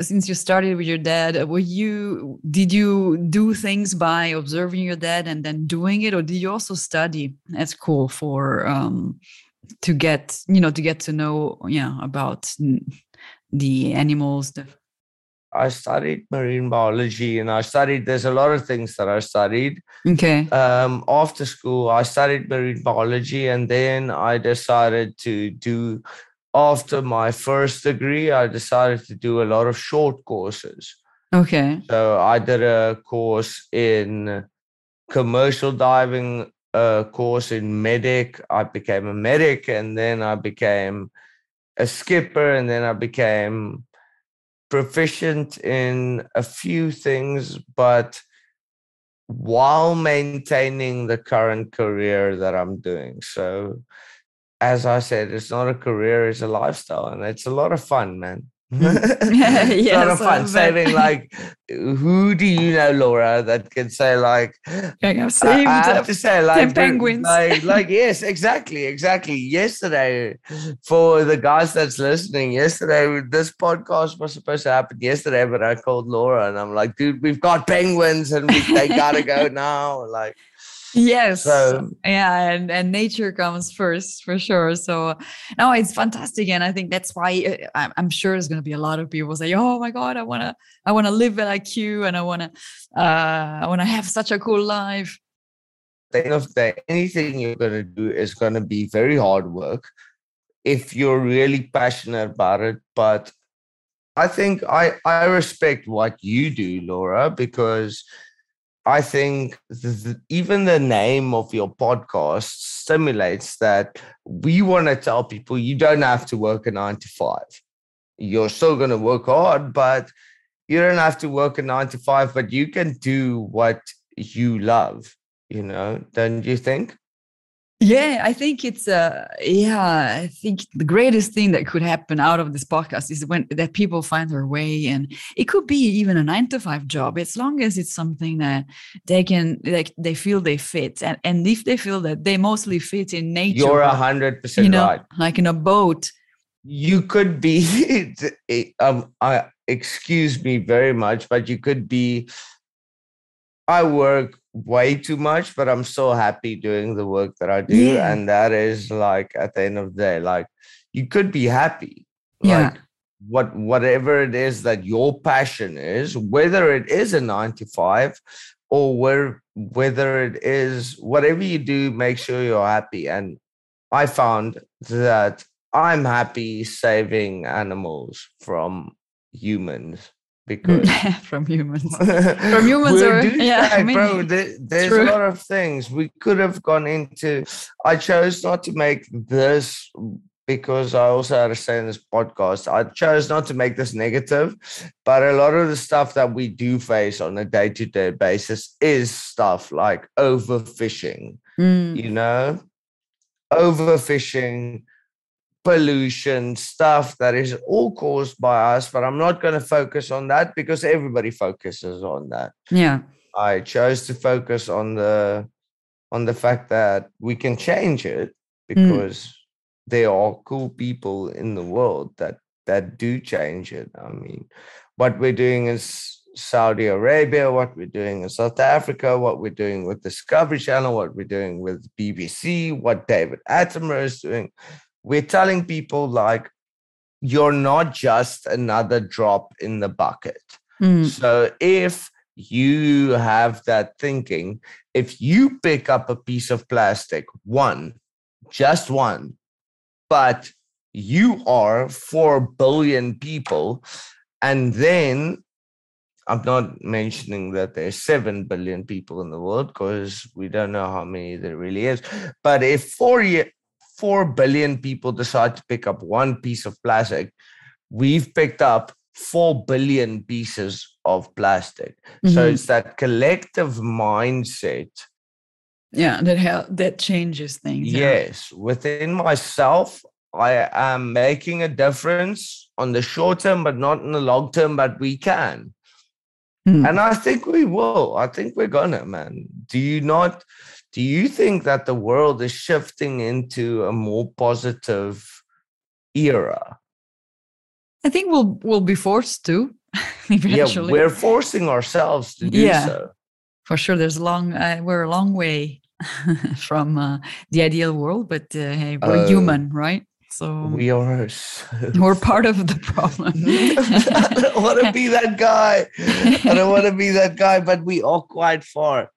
since 0.00 0.26
you 0.26 0.34
started 0.34 0.76
with 0.76 0.86
your 0.86 0.98
dad, 0.98 1.48
were 1.48 1.58
you, 1.58 2.40
did 2.50 2.72
you 2.72 3.18
do 3.18 3.52
things 3.52 3.94
by 3.94 4.26
observing 4.28 4.80
your 4.80 4.96
dad 4.96 5.28
and 5.28 5.44
then 5.44 5.66
doing 5.66 6.00
it? 6.02 6.14
Or 6.14 6.22
did 6.22 6.36
you 6.36 6.50
also 6.50 6.74
study 6.74 7.34
at 7.54 7.68
school 7.68 8.08
for, 8.08 8.66
um, 8.66 9.20
to 9.82 9.94
get 9.94 10.38
you 10.48 10.60
know 10.60 10.70
to 10.70 10.82
get 10.82 11.00
to 11.00 11.12
know 11.12 11.58
yeah 11.68 11.98
about 12.02 12.50
the 13.52 13.92
animals 13.94 14.52
the 14.52 14.66
I 15.56 15.68
studied 15.68 16.26
marine 16.30 16.68
biology 16.68 17.38
and 17.38 17.48
I 17.48 17.60
studied 17.60 18.06
there's 18.06 18.24
a 18.24 18.32
lot 18.32 18.50
of 18.50 18.66
things 18.66 18.96
that 18.96 19.08
I 19.08 19.20
studied. 19.20 19.80
Okay. 20.06 20.48
Um 20.50 21.04
after 21.06 21.44
school 21.46 21.88
I 21.90 22.02
studied 22.02 22.48
marine 22.48 22.82
biology 22.82 23.46
and 23.48 23.68
then 23.68 24.10
I 24.10 24.38
decided 24.38 25.16
to 25.18 25.50
do 25.50 26.02
after 26.54 27.02
my 27.02 27.30
first 27.30 27.84
degree 27.84 28.32
I 28.32 28.48
decided 28.48 29.06
to 29.06 29.14
do 29.14 29.42
a 29.42 29.48
lot 29.54 29.66
of 29.66 29.78
short 29.78 30.24
courses. 30.24 30.96
Okay. 31.32 31.80
So 31.88 32.20
I 32.20 32.38
did 32.38 32.62
a 32.62 32.96
course 33.04 33.68
in 33.72 34.44
commercial 35.10 35.72
diving, 35.72 36.50
a 36.74 37.06
course 37.10 37.52
in 37.52 37.80
medic. 37.80 38.40
I 38.50 38.64
became 38.64 39.06
a 39.06 39.14
medic 39.14 39.68
and 39.68 39.96
then 39.96 40.22
I 40.22 40.34
became 40.34 41.10
a 41.76 41.86
skipper 41.86 42.54
and 42.54 42.68
then 42.68 42.82
I 42.82 42.92
became 42.92 43.84
proficient 44.68 45.58
in 45.58 46.26
a 46.34 46.42
few 46.42 46.90
things, 46.90 47.58
but 47.76 48.20
while 49.26 49.94
maintaining 49.94 51.06
the 51.06 51.16
current 51.16 51.72
career 51.72 52.36
that 52.36 52.54
I'm 52.54 52.80
doing. 52.80 53.22
So, 53.22 53.82
as 54.60 54.84
I 54.84 54.98
said, 54.98 55.30
it's 55.30 55.50
not 55.50 55.68
a 55.68 55.74
career, 55.74 56.28
it's 56.28 56.42
a 56.42 56.48
lifestyle, 56.48 57.06
and 57.06 57.22
it's 57.22 57.46
a 57.46 57.50
lot 57.50 57.72
of 57.72 57.82
fun, 57.82 58.18
man. 58.18 58.50
Yeah, 58.70 59.68
it's 59.68 59.90
a 59.90 59.94
lot 59.94 60.08
of 60.08 60.18
so 60.18 60.24
fun 60.24 60.42
but- 60.42 60.48
saving 60.48 60.92
like 60.92 61.32
who 61.68 62.34
do 62.34 62.44
you 62.46 62.74
know 62.74 62.90
laura 62.92 63.42
that 63.42 63.70
can 63.70 63.88
say 63.88 64.16
like 64.16 64.54
Okay, 64.68 65.20
I've 65.20 65.32
saved 65.32 65.68
I, 65.68 65.82
have 65.84 65.96
uh, 65.98 66.02
to 66.04 66.14
say 66.14 66.42
like 66.42 66.74
penguins. 66.74 67.22
like 67.24 67.62
like 67.74 67.88
yes 67.88 68.22
exactly 68.22 68.84
exactly 68.84 69.36
yesterday 69.36 70.36
for 70.84 71.24
the 71.24 71.36
guys 71.36 71.72
that's 71.72 71.98
listening 71.98 72.52
yesterday 72.52 73.20
this 73.30 73.52
podcast 73.52 74.18
was 74.18 74.32
supposed 74.32 74.64
to 74.64 74.70
happen 74.70 74.98
yesterday 75.00 75.44
but 75.46 75.62
i 75.62 75.74
called 75.74 76.06
laura 76.08 76.48
and 76.48 76.58
i'm 76.58 76.74
like 76.74 76.96
dude 76.96 77.22
we've 77.22 77.40
got 77.40 77.66
penguins 77.66 78.32
and 78.32 78.50
we, 78.50 78.60
they 78.74 78.88
gotta 78.88 79.22
go 79.22 79.48
now 79.52 80.04
like 80.06 80.36
yes 80.94 81.44
So- 81.44 81.90
yeah 82.04 82.50
and 82.50 82.70
and 82.70 82.90
nature 82.92 83.32
comes 83.32 83.72
first 83.72 84.24
for 84.24 84.38
sure 84.38 84.74
so 84.76 85.16
no 85.58 85.72
it's 85.72 85.92
fantastic 85.92 86.48
and 86.48 86.62
i 86.64 86.72
think 86.72 86.90
that's 86.90 87.14
why 87.14 87.44
uh, 87.46 87.68
i'm, 87.74 87.92
I'm 87.96 88.10
sure 88.10 88.32
there's 88.32 88.48
going 88.48 88.58
to 88.58 88.62
be 88.62 88.72
a 88.72 88.78
lot 88.78 88.98
of 89.00 89.10
people 89.10 89.34
say 89.36 89.52
oh 89.54 89.78
my 89.78 89.90
god 89.90 90.16
i 90.16 90.22
want 90.22 90.42
to 90.42 90.54
i 90.86 90.92
want 90.92 91.06
to 91.06 91.10
live 91.10 91.36
like 91.36 91.76
you 91.76 92.04
and 92.04 92.16
i 92.16 92.22
want 92.22 92.42
to 92.42 92.50
uh 92.96 93.60
i 93.62 93.66
want 93.66 93.80
to 93.80 93.86
have 93.86 94.06
such 94.06 94.30
a 94.30 94.38
cool 94.38 94.62
life 94.62 95.18
the 96.12 96.24
end 96.24 96.32
of 96.32 96.54
the 96.54 96.74
anything 96.88 97.40
you're 97.40 97.56
going 97.56 97.72
to 97.72 97.82
do 97.82 98.10
is 98.10 98.34
going 98.34 98.54
to 98.54 98.60
be 98.60 98.86
very 98.86 99.16
hard 99.16 99.52
work 99.52 99.90
if 100.64 100.96
you're 100.96 101.20
really 101.20 101.62
passionate 101.72 102.30
about 102.30 102.60
it. 102.62 102.76
But 102.94 103.32
I 104.16 104.28
think 104.28 104.62
I, 104.64 104.92
I 105.04 105.24
respect 105.24 105.86
what 105.88 106.22
you 106.22 106.50
do, 106.50 106.80
Laura, 106.82 107.30
because 107.30 108.04
I 108.86 109.00
think 109.00 109.58
th- 109.82 110.16
even 110.28 110.66
the 110.66 110.78
name 110.78 111.32
of 111.34 111.54
your 111.54 111.74
podcast 111.74 112.50
stimulates 112.82 113.56
that 113.58 113.98
we 114.24 114.60
want 114.62 114.88
to 114.88 114.96
tell 114.96 115.24
people 115.24 115.58
you 115.58 115.74
don't 115.74 116.02
have 116.02 116.26
to 116.26 116.36
work 116.36 116.66
a 116.66 116.70
nine 116.70 116.96
to 116.96 117.08
five. 117.08 117.62
You're 118.18 118.50
still 118.50 118.76
going 118.76 118.90
to 118.90 118.98
work 118.98 119.26
hard, 119.26 119.72
but 119.72 120.10
you 120.68 120.80
don't 120.80 120.98
have 120.98 121.18
to 121.18 121.28
work 121.28 121.58
a 121.58 121.62
nine 121.62 121.88
to 121.88 121.98
five, 121.98 122.34
but 122.34 122.52
you 122.52 122.68
can 122.68 122.92
do 122.94 123.40
what 123.50 123.80
you 124.16 124.58
love 124.58 125.16
you 125.48 125.62
know 125.62 126.02
don't 126.12 126.44
you 126.44 126.56
think 126.56 126.96
yeah 127.84 128.22
i 128.24 128.32
think 128.32 128.64
it's 128.64 128.88
uh 128.88 129.26
yeah 129.40 130.20
i 130.22 130.26
think 130.26 130.66
the 130.74 130.84
greatest 130.84 131.32
thing 131.32 131.52
that 131.52 131.66
could 131.66 131.82
happen 131.82 132.18
out 132.18 132.40
of 132.40 132.52
this 132.52 132.64
podcast 132.64 133.10
is 133.10 133.26
when 133.26 133.46
that 133.50 133.72
people 133.72 134.02
find 134.02 134.30
their 134.30 134.46
way 134.46 134.86
and 134.86 135.12
it 135.36 135.44
could 135.44 135.66
be 135.66 135.76
even 135.76 136.16
a 136.16 136.24
nine 136.24 136.48
to 136.48 136.58
five 136.58 136.86
job 136.86 137.18
as 137.18 137.36
long 137.36 137.62
as 137.62 137.76
it's 137.76 137.94
something 137.94 138.38
that 138.38 138.64
they 139.06 139.22
can 139.22 139.60
like 139.64 139.92
they 139.98 140.14
feel 140.14 140.40
they 140.40 140.56
fit. 140.56 141.02
And 141.02 141.18
and 141.24 141.46
if 141.46 141.64
they 141.64 141.76
feel 141.76 142.00
that 142.02 142.24
they 142.24 142.36
mostly 142.36 142.78
fit 142.78 143.12
in 143.12 143.32
nature 143.32 143.58
you're 143.58 143.80
a 143.80 143.90
hundred 143.90 144.42
percent 144.42 144.64
you 144.64 144.70
know 144.70 144.86
right. 144.86 145.02
like 145.18 145.38
in 145.38 145.46
a 145.46 145.52
boat. 145.52 146.10
You 146.66 147.02
could 147.02 147.42
be 147.42 148.14
um 148.80 149.12
I 149.20 149.44
excuse 149.68 150.42
me 150.42 150.58
very 150.58 150.92
much 150.92 151.28
but 151.28 151.48
you 151.48 151.58
could 151.58 151.88
be 151.88 152.28
i 153.66 153.82
work 153.82 154.38
way 154.54 154.94
too 154.94 155.16
much 155.16 155.54
but 155.56 155.68
i'm 155.68 155.82
so 155.84 156.12
happy 156.12 156.54
doing 156.54 156.94
the 156.94 157.06
work 157.06 157.34
that 157.40 157.50
i 157.50 157.60
do 157.60 157.76
Yeah. 157.76 158.12
and 158.12 158.28
that 158.28 158.52
is 158.52 158.90
like 158.90 159.32
at 159.34 159.54
the 159.54 159.62
end 159.62 159.78
of 159.78 159.94
the 159.94 160.02
day 160.02 160.20
like 160.20 160.46
you 160.92 161.06
could 161.08 161.32
be 161.32 161.44
happy 161.46 162.06
Yeah. 162.42 162.70
like 162.70 162.78
what 163.28 163.56
whatever 163.56 164.22
it 164.22 164.34
is 164.34 164.62
that 164.62 164.84
your 164.84 165.18
passion 165.20 165.76
is 165.76 166.16
whether 166.16 166.72
it 166.74 166.88
is 166.88 167.14
a 167.14 167.20
9 167.20 167.52
to 167.54 167.66
5 167.66 168.20
or 168.70 168.96
where 168.96 169.42
whether 169.54 170.22
it 170.24 170.42
is 170.44 170.94
whatever 171.00 171.42
you 171.42 171.58
do 171.58 171.90
make 171.90 172.18
sure 172.18 172.42
you're 172.42 172.66
happy 172.66 173.08
and 173.08 173.38
i 173.90 174.06
found 174.06 174.60
that 174.82 175.44
i'm 175.72 176.04
happy 176.04 176.62
saving 176.64 177.44
animals 177.46 178.28
from 178.40 178.92
humans 179.32 180.10
because 180.46 180.88
from 181.22 181.46
humans 181.46 181.96
from 181.96 182.66
humans 182.66 183.00
or- 183.02 183.24
yeah, 183.24 183.82
bro. 183.82 184.22
there- 184.22 184.56
there's 184.60 184.88
True. 184.88 185.04
a 185.04 185.10
lot 185.10 185.22
of 185.22 185.40
things 185.40 185.90
we 185.90 186.10
could 186.20 186.38
have 186.38 186.62
gone 186.62 186.86
into. 186.86 187.44
I 187.84 187.96
chose 187.96 188.42
not 188.44 188.62
to 188.64 188.72
make 188.72 189.06
this 189.10 189.90
because 190.46 190.94
I 190.94 191.06
also 191.08 191.36
had 191.36 191.48
to 191.48 191.54
say 191.54 191.80
this 191.86 191.98
podcast. 192.12 192.70
I 192.70 192.84
chose 192.84 193.30
not 193.30 193.46
to 193.46 193.54
make 193.54 193.76
this 193.76 193.94
negative, 193.94 194.54
but 195.04 195.22
a 195.22 195.32
lot 195.32 195.54
of 195.54 195.68
the 195.68 195.76
stuff 195.76 196.12
that 196.14 196.34
we 196.34 196.48
do 196.48 196.78
face 196.78 197.22
on 197.22 197.38
a 197.38 197.46
day-to-day 197.46 198.10
basis 198.10 198.76
is 198.80 199.10
stuff 199.10 199.72
like 199.72 200.06
overfishing. 200.18 201.38
Mm, 201.58 201.96
You 201.96 202.10
know, 202.10 202.60
overfishing. 203.52 204.82
Pollution 205.64 206.56
stuff 206.56 207.16
that 207.18 207.34
is 207.34 207.56
all 207.66 207.94
caused 207.94 208.38
by 208.40 208.76
us, 208.76 208.90
but 208.90 209.02
I'm 209.02 209.18
not 209.18 209.40
going 209.40 209.54
to 209.54 209.60
focus 209.60 210.10
on 210.10 210.28
that 210.28 210.54
because 210.54 210.84
everybody 210.84 211.30
focuses 211.30 212.04
on 212.04 212.28
that. 212.28 212.52
yeah 212.70 213.00
I 213.36 213.60
chose 213.60 214.06
to 214.06 214.14
focus 214.14 214.68
on 214.68 214.94
the 214.94 215.48
on 216.12 216.24
the 216.24 216.34
fact 216.34 216.68
that 216.70 217.08
we 217.18 217.34
can 217.34 217.56
change 217.56 218.06
it 218.06 218.34
hmm. 218.68 218.74
because 218.74 219.34
there 219.86 220.10
are 220.10 220.38
cool 220.44 220.70
people 220.70 221.28
in 221.28 221.54
the 221.54 221.62
world 221.62 222.14
that 222.18 222.38
that 222.66 222.96
do 222.96 223.20
change 223.20 223.72
it. 223.72 223.90
I 224.00 224.08
mean, 224.08 224.48
what 224.96 225.18
we're 225.18 225.32
doing 225.32 225.66
is 225.66 226.22
Saudi 226.34 226.86
Arabia, 226.86 227.52
what 227.52 227.76
we're 227.76 227.86
doing 227.86 228.22
in 228.22 228.28
South 228.28 228.58
Africa, 228.58 229.18
what 229.18 229.40
we're 229.40 229.50
doing 229.50 229.84
with 229.84 230.02
Discovery 230.02 230.58
Channel, 230.58 230.94
what 230.94 231.14
we're 231.14 231.24
doing 231.24 231.60
with 231.60 231.86
BBC, 231.98 232.78
what 232.80 233.06
David 233.06 233.40
Attenborough 233.48 234.04
is 234.04 234.20
doing. 234.20 234.50
We're 235.04 235.22
telling 235.22 235.66
people 235.66 236.08
like 236.08 236.50
you're 237.20 237.52
not 237.52 237.94
just 237.94 238.46
another 238.46 239.00
drop 239.00 239.52
in 239.60 239.80
the 239.80 239.88
bucket. 239.88 240.42
Mm, 240.82 241.06
So 241.06 241.52
if 241.60 242.10
you 242.36 243.10
have 243.10 243.62
that 243.64 243.96
thinking, 243.98 244.60
if 244.92 245.20
you 245.20 245.60
pick 245.62 245.88
up 245.88 246.10
a 246.10 246.16
piece 246.16 246.50
of 246.50 246.68
plastic, 246.68 247.26
one, 247.44 247.94
just 248.50 248.90
one, 248.90 249.36
but 250.08 250.50
you 250.92 251.42
are 251.46 251.88
4 251.88 252.40
billion 252.40 253.18
people, 253.18 253.84
and 254.42 254.74
then 254.74 255.42
I'm 256.26 256.42
not 256.42 256.82
mentioning 256.82 257.52
that 257.52 257.74
there's 257.74 257.96
7 257.96 258.44
billion 258.44 258.84
people 258.84 259.20
in 259.20 259.30
the 259.30 259.40
world 259.40 259.68
because 259.68 260.26
we 260.34 260.48
don't 260.48 260.72
know 260.72 260.86
how 260.90 261.04
many 261.04 261.36
there 261.36 261.56
really 261.56 261.86
is. 261.86 262.00
But 262.42 262.62
if 262.62 262.92
4, 262.92 263.22
ye- 263.22 263.52
4 264.04 264.26
billion 264.34 264.76
people 264.76 265.12
decide 265.12 265.56
to 265.56 265.62
pick 265.66 265.86
up 265.86 266.02
one 266.02 266.36
piece 266.36 266.66
of 266.66 266.76
plastic, 266.82 267.32
we've 267.88 268.34
picked 268.34 268.60
up 268.60 268.92
4 269.14 269.64
billion 269.64 270.22
pieces 270.22 270.86
of 271.06 271.34
plastic. 271.36 271.96
So 272.26 272.40
mhm. 272.40 272.52
it's 272.52 272.66
that 272.66 272.98
collective 272.98 273.76
mindset. 273.76 274.90
yeah 275.90 276.20
that 276.26 276.38
hel- 276.46 276.68
that 276.80 276.98
changes 276.98 277.52
things 277.64 277.88
yeah. 277.88 278.00
Yes, 278.00 278.52
within 278.52 279.14
myself, 279.14 280.02
I 280.34 280.68
am 280.92 281.14
making 281.14 281.62
a 281.62 281.74
difference 281.84 282.68
on 282.76 282.92
the 282.92 283.00
short 283.00 283.38
term, 283.44 283.64
but 283.64 283.78
not 283.78 284.02
in 284.04 284.12
the 284.12 284.20
long 284.20 284.52
term, 284.52 284.76
but 284.76 285.00
we 285.00 285.16
can. 285.16 285.72
Mm. 286.68 286.88
And 286.88 287.00
I 287.00 287.14
think 287.24 287.46
we 287.46 287.64
will. 287.64 288.16
I 288.24 288.26
think 288.26 288.48
we're 288.54 288.76
gonna, 288.78 289.04
man. 289.06 289.32
Do 289.72 289.78
you 289.78 290.00
not? 290.02 290.44
Do 290.94 291.02
you 291.02 291.26
think 291.28 291.64
that 291.64 291.86
the 291.86 291.94
world 291.94 292.40
is 292.40 292.52
shifting 292.52 293.18
into 293.20 293.84
a 293.84 293.92
more 293.92 294.30
positive 294.36 295.16
era? 296.14 296.78
I 298.06 298.10
think 298.10 298.30
we'll 298.30 298.60
we'll 298.62 298.80
be 298.80 298.94
forced 298.94 299.44
to 299.46 299.74
eventually. 300.30 300.92
Yeah, 300.92 300.92
we're 300.92 301.10
forcing 301.10 301.68
ourselves 301.68 302.36
to 302.36 302.48
do 302.48 302.58
Yeah. 302.58 302.86
so. 302.86 303.10
for 303.64 303.76
sure. 303.76 303.96
There's 303.96 304.18
a 304.18 304.22
long 304.24 304.52
uh, 304.52 304.78
we're 304.86 305.02
a 305.02 305.10
long 305.10 305.34
way 305.34 305.80
from 306.68 306.96
uh, 306.98 307.18
the 307.50 307.62
ideal 307.62 307.92
world, 307.92 308.28
but 308.28 308.54
uh, 308.54 308.72
hey, 308.82 308.96
we're 308.96 309.24
Uh, 309.24 309.28
human, 309.28 309.70
right? 309.72 310.04
So 310.30 310.66
We 310.66 310.90
are 310.90 311.28
so 311.28 311.90
we're 311.98 312.20
part 312.32 312.46
of 312.46 312.56
the 312.70 312.78
problem. 312.92 313.32
I 313.34 314.40
don't 314.42 314.62
want 314.62 314.78
to 314.84 314.92
be 314.92 315.08
that 315.08 315.38
guy. 315.38 315.86
I 316.50 316.54
don't 316.54 316.70
want 316.70 316.84
to 316.84 316.92
be 316.92 317.10
that 317.20 317.34
guy, 317.36 317.60
but 317.60 317.84
we 317.84 318.02
are 318.02 318.22
quite 318.22 318.62
far. 318.64 319.10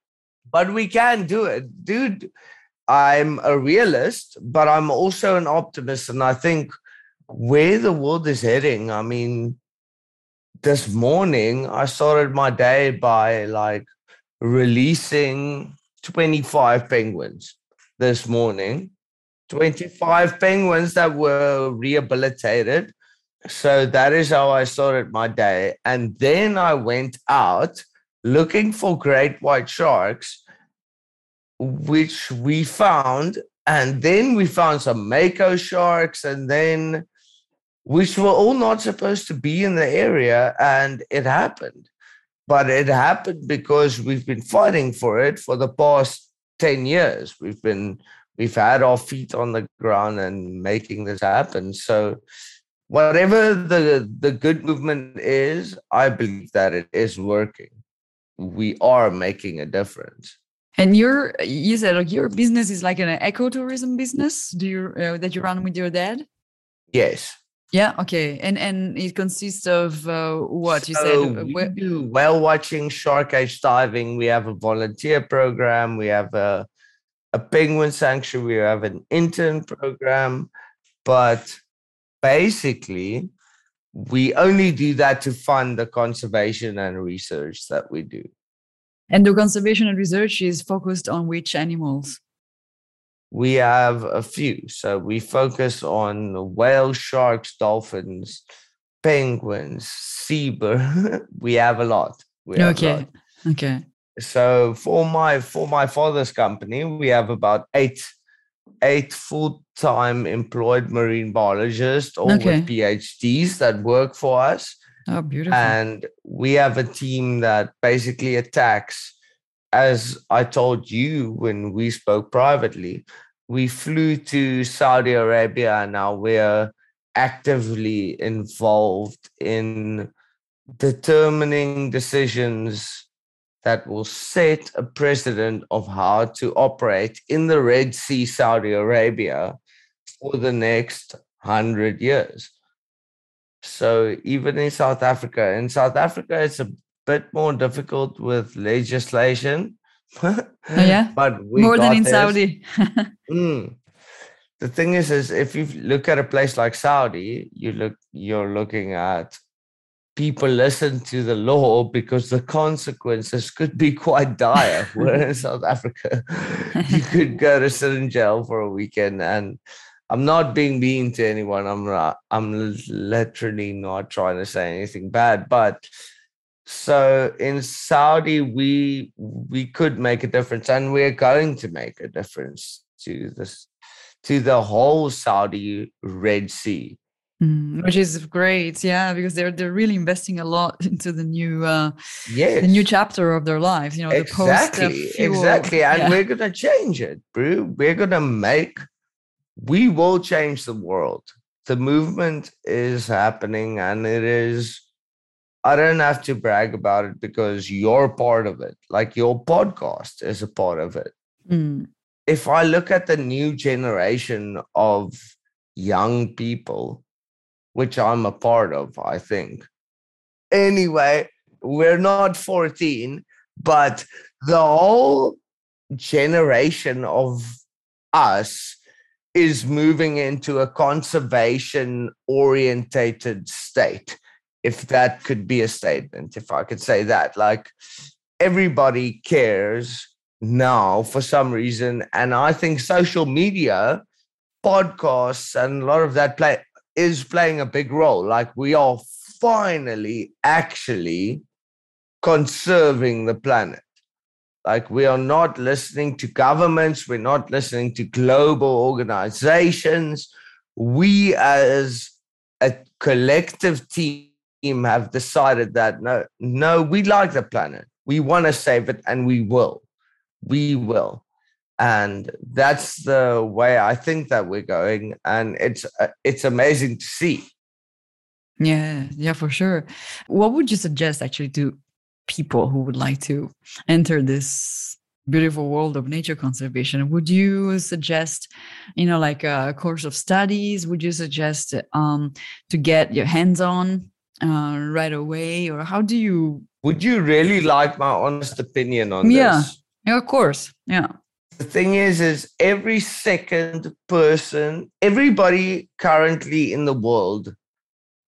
But 0.51 0.73
we 0.73 0.87
can 0.87 1.27
do 1.27 1.45
it. 1.45 1.85
Dude, 1.85 2.31
I'm 2.87 3.39
a 3.43 3.57
realist, 3.57 4.37
but 4.41 4.67
I'm 4.67 4.89
also 4.89 5.35
an 5.35 5.47
optimist. 5.47 6.09
And 6.09 6.23
I 6.23 6.33
think 6.33 6.71
where 7.27 7.79
the 7.79 7.91
world 7.91 8.27
is 8.27 8.41
heading, 8.41 8.91
I 8.91 9.01
mean, 9.01 9.59
this 10.63 10.87
morning 10.87 11.67
I 11.67 11.85
started 11.85 12.33
my 12.33 12.49
day 12.49 12.91
by 12.91 13.45
like 13.45 13.85
releasing 14.41 15.75
25 16.03 16.89
penguins 16.89 17.55
this 17.99 18.27
morning. 18.27 18.91
25 19.49 20.39
penguins 20.39 20.93
that 20.93 21.13
were 21.13 21.71
rehabilitated. 21.71 22.93
So 23.47 23.85
that 23.85 24.11
is 24.11 24.29
how 24.29 24.49
I 24.49 24.65
started 24.65 25.11
my 25.11 25.27
day. 25.27 25.75
And 25.85 26.17
then 26.19 26.57
I 26.57 26.73
went 26.73 27.17
out 27.29 27.81
looking 28.23 28.71
for 28.71 28.97
great 28.97 29.41
white 29.41 29.69
sharks, 29.69 30.43
which 31.59 32.31
we 32.31 32.63
found. 32.63 33.39
And 33.65 34.01
then 34.01 34.35
we 34.35 34.45
found 34.45 34.81
some 34.81 35.09
mako 35.09 35.57
sharks, 35.57 36.23
and 36.23 36.49
then 36.49 37.05
which 37.83 38.17
were 38.17 38.29
all 38.29 38.53
not 38.53 38.81
supposed 38.81 39.27
to 39.27 39.33
be 39.33 39.63
in 39.63 39.75
the 39.75 39.87
area. 39.87 40.55
And 40.59 41.03
it 41.09 41.25
happened. 41.25 41.89
But 42.47 42.69
it 42.69 42.87
happened 42.87 43.47
because 43.47 43.99
we've 43.99 44.25
been 44.25 44.41
fighting 44.41 44.93
for 44.93 45.19
it 45.19 45.37
for 45.37 45.57
the 45.57 45.67
past 45.67 46.29
10 46.59 46.85
years. 46.85 47.35
We've 47.41 47.61
been 47.61 47.99
we've 48.37 48.55
had 48.55 48.83
our 48.83 48.97
feet 48.97 49.33
on 49.35 49.51
the 49.51 49.67
ground 49.79 50.19
and 50.19 50.61
making 50.61 51.05
this 51.05 51.21
happen. 51.21 51.73
So 51.73 52.17
whatever 52.87 53.53
the 53.53 54.09
the 54.19 54.31
good 54.31 54.63
movement 54.63 55.19
is, 55.19 55.77
I 55.91 56.09
believe 56.09 56.51
that 56.53 56.73
it 56.73 56.87
is 56.93 57.19
working. 57.19 57.69
We 58.37 58.77
are 58.81 59.09
making 59.09 59.59
a 59.59 59.65
difference. 59.65 60.37
And 60.77 60.95
your 60.95 61.33
you 61.43 61.75
said 61.77 61.95
like 61.95 62.11
your 62.11 62.29
business 62.29 62.69
is 62.69 62.83
like 62.83 62.99
an 62.99 63.19
ecotourism 63.19 63.97
business. 63.97 64.51
Do 64.51 64.67
you 64.67 64.93
uh, 64.95 65.17
that 65.17 65.35
you 65.35 65.41
run 65.41 65.63
with 65.63 65.75
your 65.75 65.89
dad? 65.89 66.27
Yes. 66.93 67.35
Yeah. 67.73 67.95
Okay. 67.99 68.39
And 68.39 68.57
and 68.57 68.97
it 68.97 69.15
consists 69.15 69.65
of 69.65 70.07
uh, 70.07 70.37
what 70.37 70.85
so 70.85 70.89
you 70.89 70.95
said. 70.95 71.37
Uh, 71.37 71.45
we 71.53 71.65
do 71.69 72.03
whale 72.03 72.39
watching, 72.39 72.89
shark 72.89 73.31
cage 73.31 73.59
diving. 73.59 74.17
We 74.17 74.27
have 74.27 74.47
a 74.47 74.53
volunteer 74.53 75.21
program. 75.21 75.97
We 75.97 76.07
have 76.07 76.33
a 76.33 76.67
a 77.33 77.39
penguin 77.39 77.91
sanctuary. 77.91 78.47
We 78.47 78.61
have 78.61 78.83
an 78.83 79.05
intern 79.09 79.63
program, 79.63 80.49
but 81.03 81.59
basically, 82.21 83.29
we 83.97 84.31
only 84.35 84.71
do 84.71 84.93
that 84.93 85.21
to 85.21 85.31
fund 85.31 85.79
the 85.79 85.87
conservation 85.87 86.77
and 86.77 87.03
research 87.03 87.67
that 87.67 87.89
we 87.89 88.03
do. 88.03 88.23
And 89.09 89.25
the 89.25 89.33
conservation 89.33 89.87
and 89.87 89.97
research 89.97 90.39
is 90.39 90.61
focused 90.61 91.09
on 91.09 91.25
which 91.25 91.55
animals? 91.55 92.19
We 93.31 93.53
have 93.53 94.03
a 94.03 94.21
few. 94.21 94.67
So 94.67 94.99
we 94.99 95.19
focus 95.19 95.81
on 95.81 96.53
whales, 96.53 96.97
sharks, 96.97 97.57
dolphins, 97.57 98.43
penguins, 99.01 99.87
seabird. 99.87 101.27
we 101.39 101.55
have 101.55 101.79
a 101.79 101.85
lot. 101.85 102.23
We 102.45 102.61
okay. 102.61 102.97
Lot. 102.97 103.09
Okay. 103.47 103.83
So 104.19 104.75
for 104.75 105.05
my 105.05 105.39
for 105.39 105.67
my 105.67 105.87
father's 105.87 106.31
company, 106.31 106.83
we 106.83 107.07
have 107.07 107.31
about 107.31 107.65
eight 107.73 107.99
eight 108.81 109.13
full 109.13 109.63
time 109.75 110.25
employed 110.25 110.89
marine 110.89 111.31
biologists, 111.31 112.17
all 112.17 112.31
okay. 112.33 112.59
with 112.59 112.67
PhDs 112.67 113.57
that 113.59 113.81
work 113.83 114.15
for 114.15 114.41
us. 114.41 114.75
Oh, 115.07 115.21
beautiful. 115.21 115.57
And 115.57 116.05
we 116.23 116.53
have 116.53 116.77
a 116.77 116.83
team 116.83 117.39
that 117.39 117.73
basically 117.81 118.35
attacks, 118.35 119.17
as 119.71 120.17
I 120.29 120.43
told 120.43 120.91
you 120.91 121.31
when 121.31 121.71
we 121.71 121.91
spoke 121.91 122.31
privately, 122.31 123.05
we 123.47 123.67
flew 123.67 124.17
to 124.17 124.63
Saudi 124.63 125.13
Arabia 125.13 125.83
and 125.83 125.93
now 125.93 126.13
we're 126.13 126.71
actively 127.15 128.21
involved 128.21 129.29
in 129.39 130.11
determining 130.77 131.89
decisions 131.89 133.06
that 133.67 133.85
will 133.85 134.05
set 134.05 134.71
a 134.75 134.83
precedent 135.01 135.61
of 135.71 135.85
how 135.85 136.23
to 136.23 136.53
operate 136.53 137.19
in 137.27 137.47
the 137.47 137.61
Red 137.61 137.93
Sea, 137.93 138.25
Saudi 138.25 138.71
Arabia 138.71 139.57
for 140.21 140.37
the 140.37 140.53
next 140.53 141.15
hundred 141.39 141.99
years. 141.99 142.49
So 143.63 144.15
even 144.23 144.57
in 144.57 144.71
South 144.71 145.03
Africa, 145.03 145.43
in 145.59 145.67
South 145.67 145.97
Africa, 145.97 146.39
it's 146.39 146.61
a 146.61 146.71
bit 147.05 147.25
more 147.33 147.51
difficult 147.51 148.21
with 148.21 148.55
legislation. 148.55 149.77
oh, 150.23 150.47
yeah, 150.69 151.11
but 151.21 151.33
more 151.43 151.77
than 151.77 151.97
in 151.97 152.03
this. 152.03 152.13
Saudi. 152.13 152.63
mm. 153.29 153.75
The 154.61 154.69
thing 154.69 154.93
is, 154.93 155.11
is 155.11 155.29
if 155.29 155.55
you 155.57 155.65
look 155.81 156.07
at 156.07 156.19
a 156.19 156.23
place 156.23 156.55
like 156.55 156.73
Saudi, 156.73 157.49
you 157.51 157.73
look, 157.73 157.95
you're 158.13 158.53
looking 158.53 158.93
at 158.93 159.37
people 160.17 160.49
listen 160.49 160.99
to 160.99 161.23
the 161.23 161.35
law 161.35 161.83
because 161.83 162.31
the 162.31 162.41
consequences 162.41 163.51
could 163.51 163.77
be 163.77 163.93
quite 163.93 164.35
dire. 164.37 164.85
Where 164.95 165.27
in 165.27 165.35
South 165.35 165.63
Africa, 165.63 166.23
you 166.89 167.01
could 167.01 167.37
go 167.37 167.59
to 167.59 167.69
sit 167.69 167.93
in 167.93 168.09
jail 168.09 168.43
for 168.43 168.59
a 168.59 168.69
weekend. 168.69 169.21
And 169.21 169.59
I'm 170.09 170.25
not 170.25 170.55
being 170.55 170.79
mean 170.79 171.11
to 171.13 171.25
anyone. 171.25 171.67
I'm 171.67 171.85
not, 171.85 172.17
I'm 172.31 172.75
literally 172.89 173.73
not 173.73 174.09
trying 174.09 174.37
to 174.37 174.45
say 174.45 174.75
anything 174.75 175.11
bad. 175.11 175.47
But 175.47 175.87
so 176.65 177.33
in 177.39 177.61
Saudi, 177.61 178.41
we 178.41 179.11
we 179.15 179.67
could 179.67 179.99
make 179.99 180.23
a 180.23 180.27
difference, 180.27 180.67
and 180.69 180.91
we're 180.91 181.11
going 181.11 181.55
to 181.57 181.67
make 181.69 182.01
a 182.01 182.07
difference 182.07 182.83
to 183.01 183.29
this 183.37 183.67
to 184.23 184.39
the 184.39 184.61
whole 184.61 185.09
Saudi 185.09 185.93
Red 186.01 186.51
Sea 186.51 186.97
Mm, 187.41 187.83
which 187.83 187.95
is 187.95 188.25
great, 188.25 188.83
yeah, 188.83 189.13
because 189.13 189.35
they're 189.35 189.51
they're 189.51 189.71
really 189.71 189.93
investing 189.93 190.39
a 190.39 190.45
lot 190.45 190.83
into 190.85 191.11
the 191.11 191.23
new 191.23 191.65
uh 191.65 191.91
yes. 192.31 192.61
the 192.61 192.67
new 192.67 192.83
chapter 192.83 193.35
of 193.35 193.45
their 193.45 193.59
lives, 193.59 193.95
you 193.95 194.03
know, 194.03 194.09
exactly, 194.09 195.09
exactly, 195.19 195.83
and 195.83 195.99
yeah. 195.99 196.09
we're 196.09 196.23
gonna 196.23 196.51
change 196.51 196.99
it, 196.99 197.21
bro. 197.35 197.61
We're 197.77 197.93
gonna 197.93 198.21
make, 198.21 198.79
we 199.55 199.87
will 199.87 200.19
change 200.19 200.65
the 200.65 200.73
world. 200.73 201.23
The 201.67 201.75
movement 201.75 202.49
is 202.63 203.05
happening, 203.05 203.77
and 203.77 204.07
it 204.07 204.23
is. 204.23 204.81
I 205.63 205.75
don't 205.75 205.99
have 205.99 206.23
to 206.23 206.33
brag 206.33 206.73
about 206.73 207.05
it 207.05 207.19
because 207.19 207.69
you're 207.69 208.09
part 208.09 208.47
of 208.47 208.61
it. 208.61 208.77
Like 208.89 209.15
your 209.15 209.43
podcast 209.43 210.23
is 210.23 210.41
a 210.41 210.47
part 210.47 210.79
of 210.79 210.95
it. 210.95 211.11
Mm. 211.47 211.87
If 212.25 212.47
I 212.47 212.63
look 212.63 212.89
at 212.89 213.05
the 213.05 213.17
new 213.17 213.53
generation 213.53 214.59
of 214.73 215.13
young 215.75 216.33
people 216.33 217.03
which 217.77 217.99
I'm 217.99 218.25
a 218.25 218.31
part 218.31 218.73
of, 218.73 218.97
I 218.97 219.19
think. 219.19 219.63
Anyway, 220.51 221.29
we're 221.61 221.99
not 221.99 222.35
14, 222.35 223.23
but 223.61 224.03
the 224.47 224.57
whole 224.57 225.35
generation 225.95 227.05
of 227.05 227.43
us 228.13 228.77
is 229.35 229.63
moving 229.63 230.17
into 230.17 230.57
a 230.57 230.65
conservation 230.65 232.09
orientated 232.27 233.47
state 233.47 234.17
if 234.63 234.87
that 234.87 235.23
could 235.23 235.45
be 235.47 235.61
a 235.61 235.67
statement 235.67 236.35
if 236.35 236.51
i 236.51 236.63
could 236.63 236.81
say 236.81 237.03
that 237.03 237.37
like 237.37 237.69
everybody 238.39 239.21
cares 239.23 240.07
now 240.41 241.03
for 241.03 241.21
some 241.21 241.51
reason 241.51 242.03
and 242.11 242.33
i 242.33 242.51
think 242.51 242.79
social 242.79 243.25
media 243.25 244.01
podcasts 244.65 245.55
and 245.55 245.83
a 245.83 245.85
lot 245.85 246.01
of 246.01 246.15
that 246.15 246.35
play 246.35 246.57
is 246.97 247.23
playing 247.23 247.61
a 247.61 247.65
big 247.65 247.91
role. 247.91 248.25
Like 248.25 248.51
we 248.57 248.73
are 248.73 248.97
finally 249.39 250.33
actually 250.43 251.43
conserving 252.21 253.27
the 253.27 253.35
planet. 253.35 253.83
Like 254.65 254.89
we 254.89 255.05
are 255.05 255.17
not 255.17 255.57
listening 255.57 256.17
to 256.17 256.27
governments, 256.27 257.07
we're 257.07 257.19
not 257.19 257.49
listening 257.51 257.93
to 257.93 258.03
global 258.03 258.67
organizations. 258.67 260.27
We, 260.75 261.35
as 261.35 262.09
a 262.59 262.75
collective 262.99 263.87
team, 263.87 264.33
have 264.83 265.11
decided 265.11 265.75
that 265.75 266.01
no, 266.01 266.25
no, 266.39 266.81
we 266.81 267.03
like 267.03 267.31
the 267.31 267.43
planet. 267.43 267.85
We 268.05 268.19
want 268.19 268.47
to 268.47 268.53
save 268.53 268.89
it 268.89 269.01
and 269.07 269.25
we 269.25 269.41
will. 269.41 269.83
We 270.41 270.75
will 270.75 271.23
and 271.79 272.31
that's 272.53 273.03
the 273.03 273.47
way 273.47 273.77
i 273.77 273.93
think 273.93 274.29
that 274.29 274.47
we're 274.47 274.61
going. 274.61 275.15
And 275.25 275.55
it's 275.59 275.85
uh, 275.99 276.07
it's 276.23 276.43
amazing 276.43 276.97
to 276.97 277.05
see. 277.05 277.43
Yeah 278.59 279.05
yeah 279.15 279.33
for 279.33 279.49
sure. 279.49 279.85
What 280.27 280.53
would 280.53 280.71
you 280.71 280.77
suggest 280.77 281.21
actually 281.21 281.49
to 281.49 281.77
people 282.27 282.69
who 282.69 282.79
would 282.81 282.97
like 282.97 283.21
to 283.21 283.51
enter 283.87 284.21
this 284.21 284.97
beautiful 285.29 285.69
world 285.69 285.97
of 285.97 286.07
nature 286.07 286.35
conservation? 286.35 287.09
Would 287.09 287.29
you 287.29 287.79
suggest 287.79 288.51
you 288.95 289.05
know 289.05 289.19
like 289.19 289.43
a 289.43 289.73
course 289.77 290.05
of 290.05 290.15
studies? 290.15 290.87
Would 290.87 291.03
you 291.03 291.11
suggest 291.11 291.75
um, 291.93 292.33
to 292.71 292.77
get 292.77 293.13
your 293.13 293.25
hands 293.25 293.61
on 293.61 294.09
uh, 294.41 294.77
right 294.99 295.13
away? 295.13 295.69
Or 295.69 295.83
how 295.83 296.01
do 296.01 296.17
you 296.17 296.63
would 296.83 297.03
you 297.03 297.21
really 297.21 297.61
like 297.61 297.97
my 297.97 298.09
honest 298.09 298.59
opinion 298.59 299.13
on 299.13 299.29
yeah. 299.29 299.57
this? 299.57 299.83
yeah 300.05 300.17
of 300.17 300.25
course. 300.25 300.73
Yeah 300.87 301.07
the 301.57 301.63
thing 301.63 301.95
is 301.95 302.21
is 302.21 302.51
every 302.59 302.99
second 302.99 303.95
person 304.07 304.91
everybody 305.01 305.89
currently 305.97 306.73
in 306.73 306.85
the 306.85 306.93
world 306.93 307.55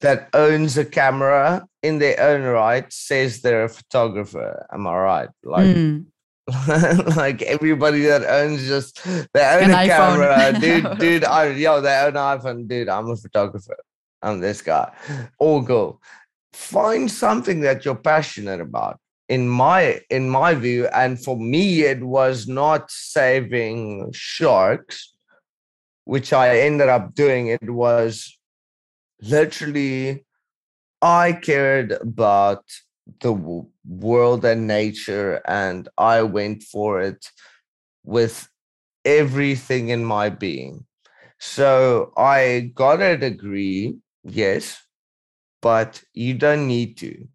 that 0.01 0.29
owns 0.33 0.77
a 0.77 0.85
camera 0.85 1.65
in 1.83 1.99
their 1.99 2.19
own 2.21 2.43
right 2.43 2.91
says 2.91 3.41
they're 3.41 3.65
a 3.65 3.69
photographer. 3.69 4.65
Am 4.71 4.87
I 4.87 4.95
right? 4.97 5.29
Like, 5.43 5.65
Mm. 5.75 6.05
like 7.15 7.41
everybody 7.43 8.01
that 8.03 8.23
owns 8.23 8.65
just 8.67 9.03
they 9.33 9.43
own 9.43 9.65
An 9.65 9.71
a 9.71 9.75
iPhone. 9.75 9.87
camera, 9.87 10.59
dude, 10.59 10.97
dude. 11.03 11.23
I, 11.25 11.49
yo, 11.49 11.79
they 11.81 11.93
own 11.99 12.15
an 12.17 12.39
iPhone, 12.39 12.67
dude. 12.67 12.89
I'm 12.89 13.09
a 13.09 13.15
photographer. 13.15 13.77
I'm 14.23 14.39
this 14.39 14.61
guy. 14.61 14.91
All 15.37 15.61
go. 15.61 15.99
Find 16.53 17.09
something 17.11 17.59
that 17.61 17.85
you're 17.85 17.95
passionate 17.95 18.61
about. 18.61 18.99
In 19.29 19.47
my 19.47 20.01
in 20.09 20.29
my 20.29 20.55
view, 20.55 20.87
and 20.87 21.23
for 21.23 21.37
me, 21.37 21.83
it 21.83 22.03
was 22.03 22.47
not 22.47 22.89
saving 22.89 24.11
sharks, 24.11 25.13
which 26.05 26.33
I 26.33 26.59
ended 26.59 26.89
up 26.89 27.13
doing. 27.13 27.47
It 27.47 27.69
was 27.69 28.37
literally 29.21 30.25
I 31.01 31.33
cared 31.33 31.91
about 31.91 32.63
the 33.21 33.33
world 33.87 34.43
and 34.45 34.67
nature, 34.67 35.41
and 35.45 35.87
I 35.97 36.23
went 36.23 36.63
for 36.63 37.01
it 37.01 37.25
with 38.03 38.49
everything 39.05 39.89
in 39.89 40.03
my 40.03 40.29
being. 40.29 40.85
So 41.39 42.11
I 42.17 42.71
got 42.75 43.01
a 43.01 43.17
degree, 43.17 43.95
yes, 44.23 44.81
but 45.61 46.03
you 46.13 46.33
don't 46.33 46.67
need 46.67 46.97
to. 46.97 47.27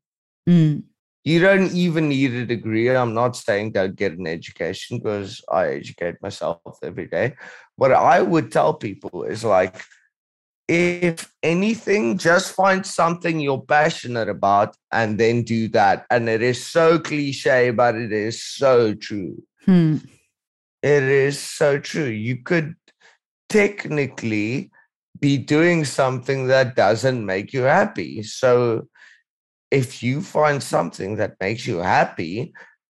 Mm. 0.49 0.83
You 1.25 1.41
don't 1.41 1.73
even 1.73 2.11
need 2.11 2.35
a 2.35 2.45
degree. 2.45 2.91
I'm 2.91 3.15
not 3.15 3.35
saying 3.35 3.73
don't 3.73 3.97
get 3.97 4.19
an 4.19 4.27
education 4.27 4.99
because 4.99 5.43
I 5.51 5.69
educate 5.69 6.21
myself 6.21 6.61
every 6.83 7.07
day. 7.07 7.35
What 7.77 7.93
I 7.93 8.21
would 8.21 8.53
tell 8.53 8.75
people 8.75 9.25
is 9.25 9.43
like, 9.43 9.83
if 10.69 11.33
anything, 11.43 12.19
just 12.19 12.55
find 12.55 12.85
something 12.85 13.41
you're 13.41 13.61
passionate 13.61 14.29
about 14.29 14.77
and 14.93 15.19
then 15.19 15.43
do 15.43 15.69
that. 15.69 16.07
And 16.11 16.29
it 16.29 16.43
is 16.43 16.67
so 16.67 16.99
cliche, 16.99 17.71
but 17.71 17.95
it 17.95 18.13
is 18.13 18.43
so 18.45 18.95
true. 18.95 19.43
Hmm. 19.65 19.97
It 20.83 21.03
is 21.03 21.39
so 21.39 21.79
true. 21.79 22.05
You 22.05 22.43
could 22.43 22.77
technically 23.49 24.71
be 25.21 25.39
doing 25.39 25.87
something 25.87 26.49
that 26.49 26.77
doesn't 26.77 27.25
make 27.25 27.55
you 27.55 27.63
happy. 27.63 28.23
So 28.23 28.89
if 29.75 30.03
you 30.03 30.23
find 30.23 30.63
something 30.63 31.17
that 31.17 31.37
makes 31.41 31.67
you 31.67 31.79
happy 31.79 32.53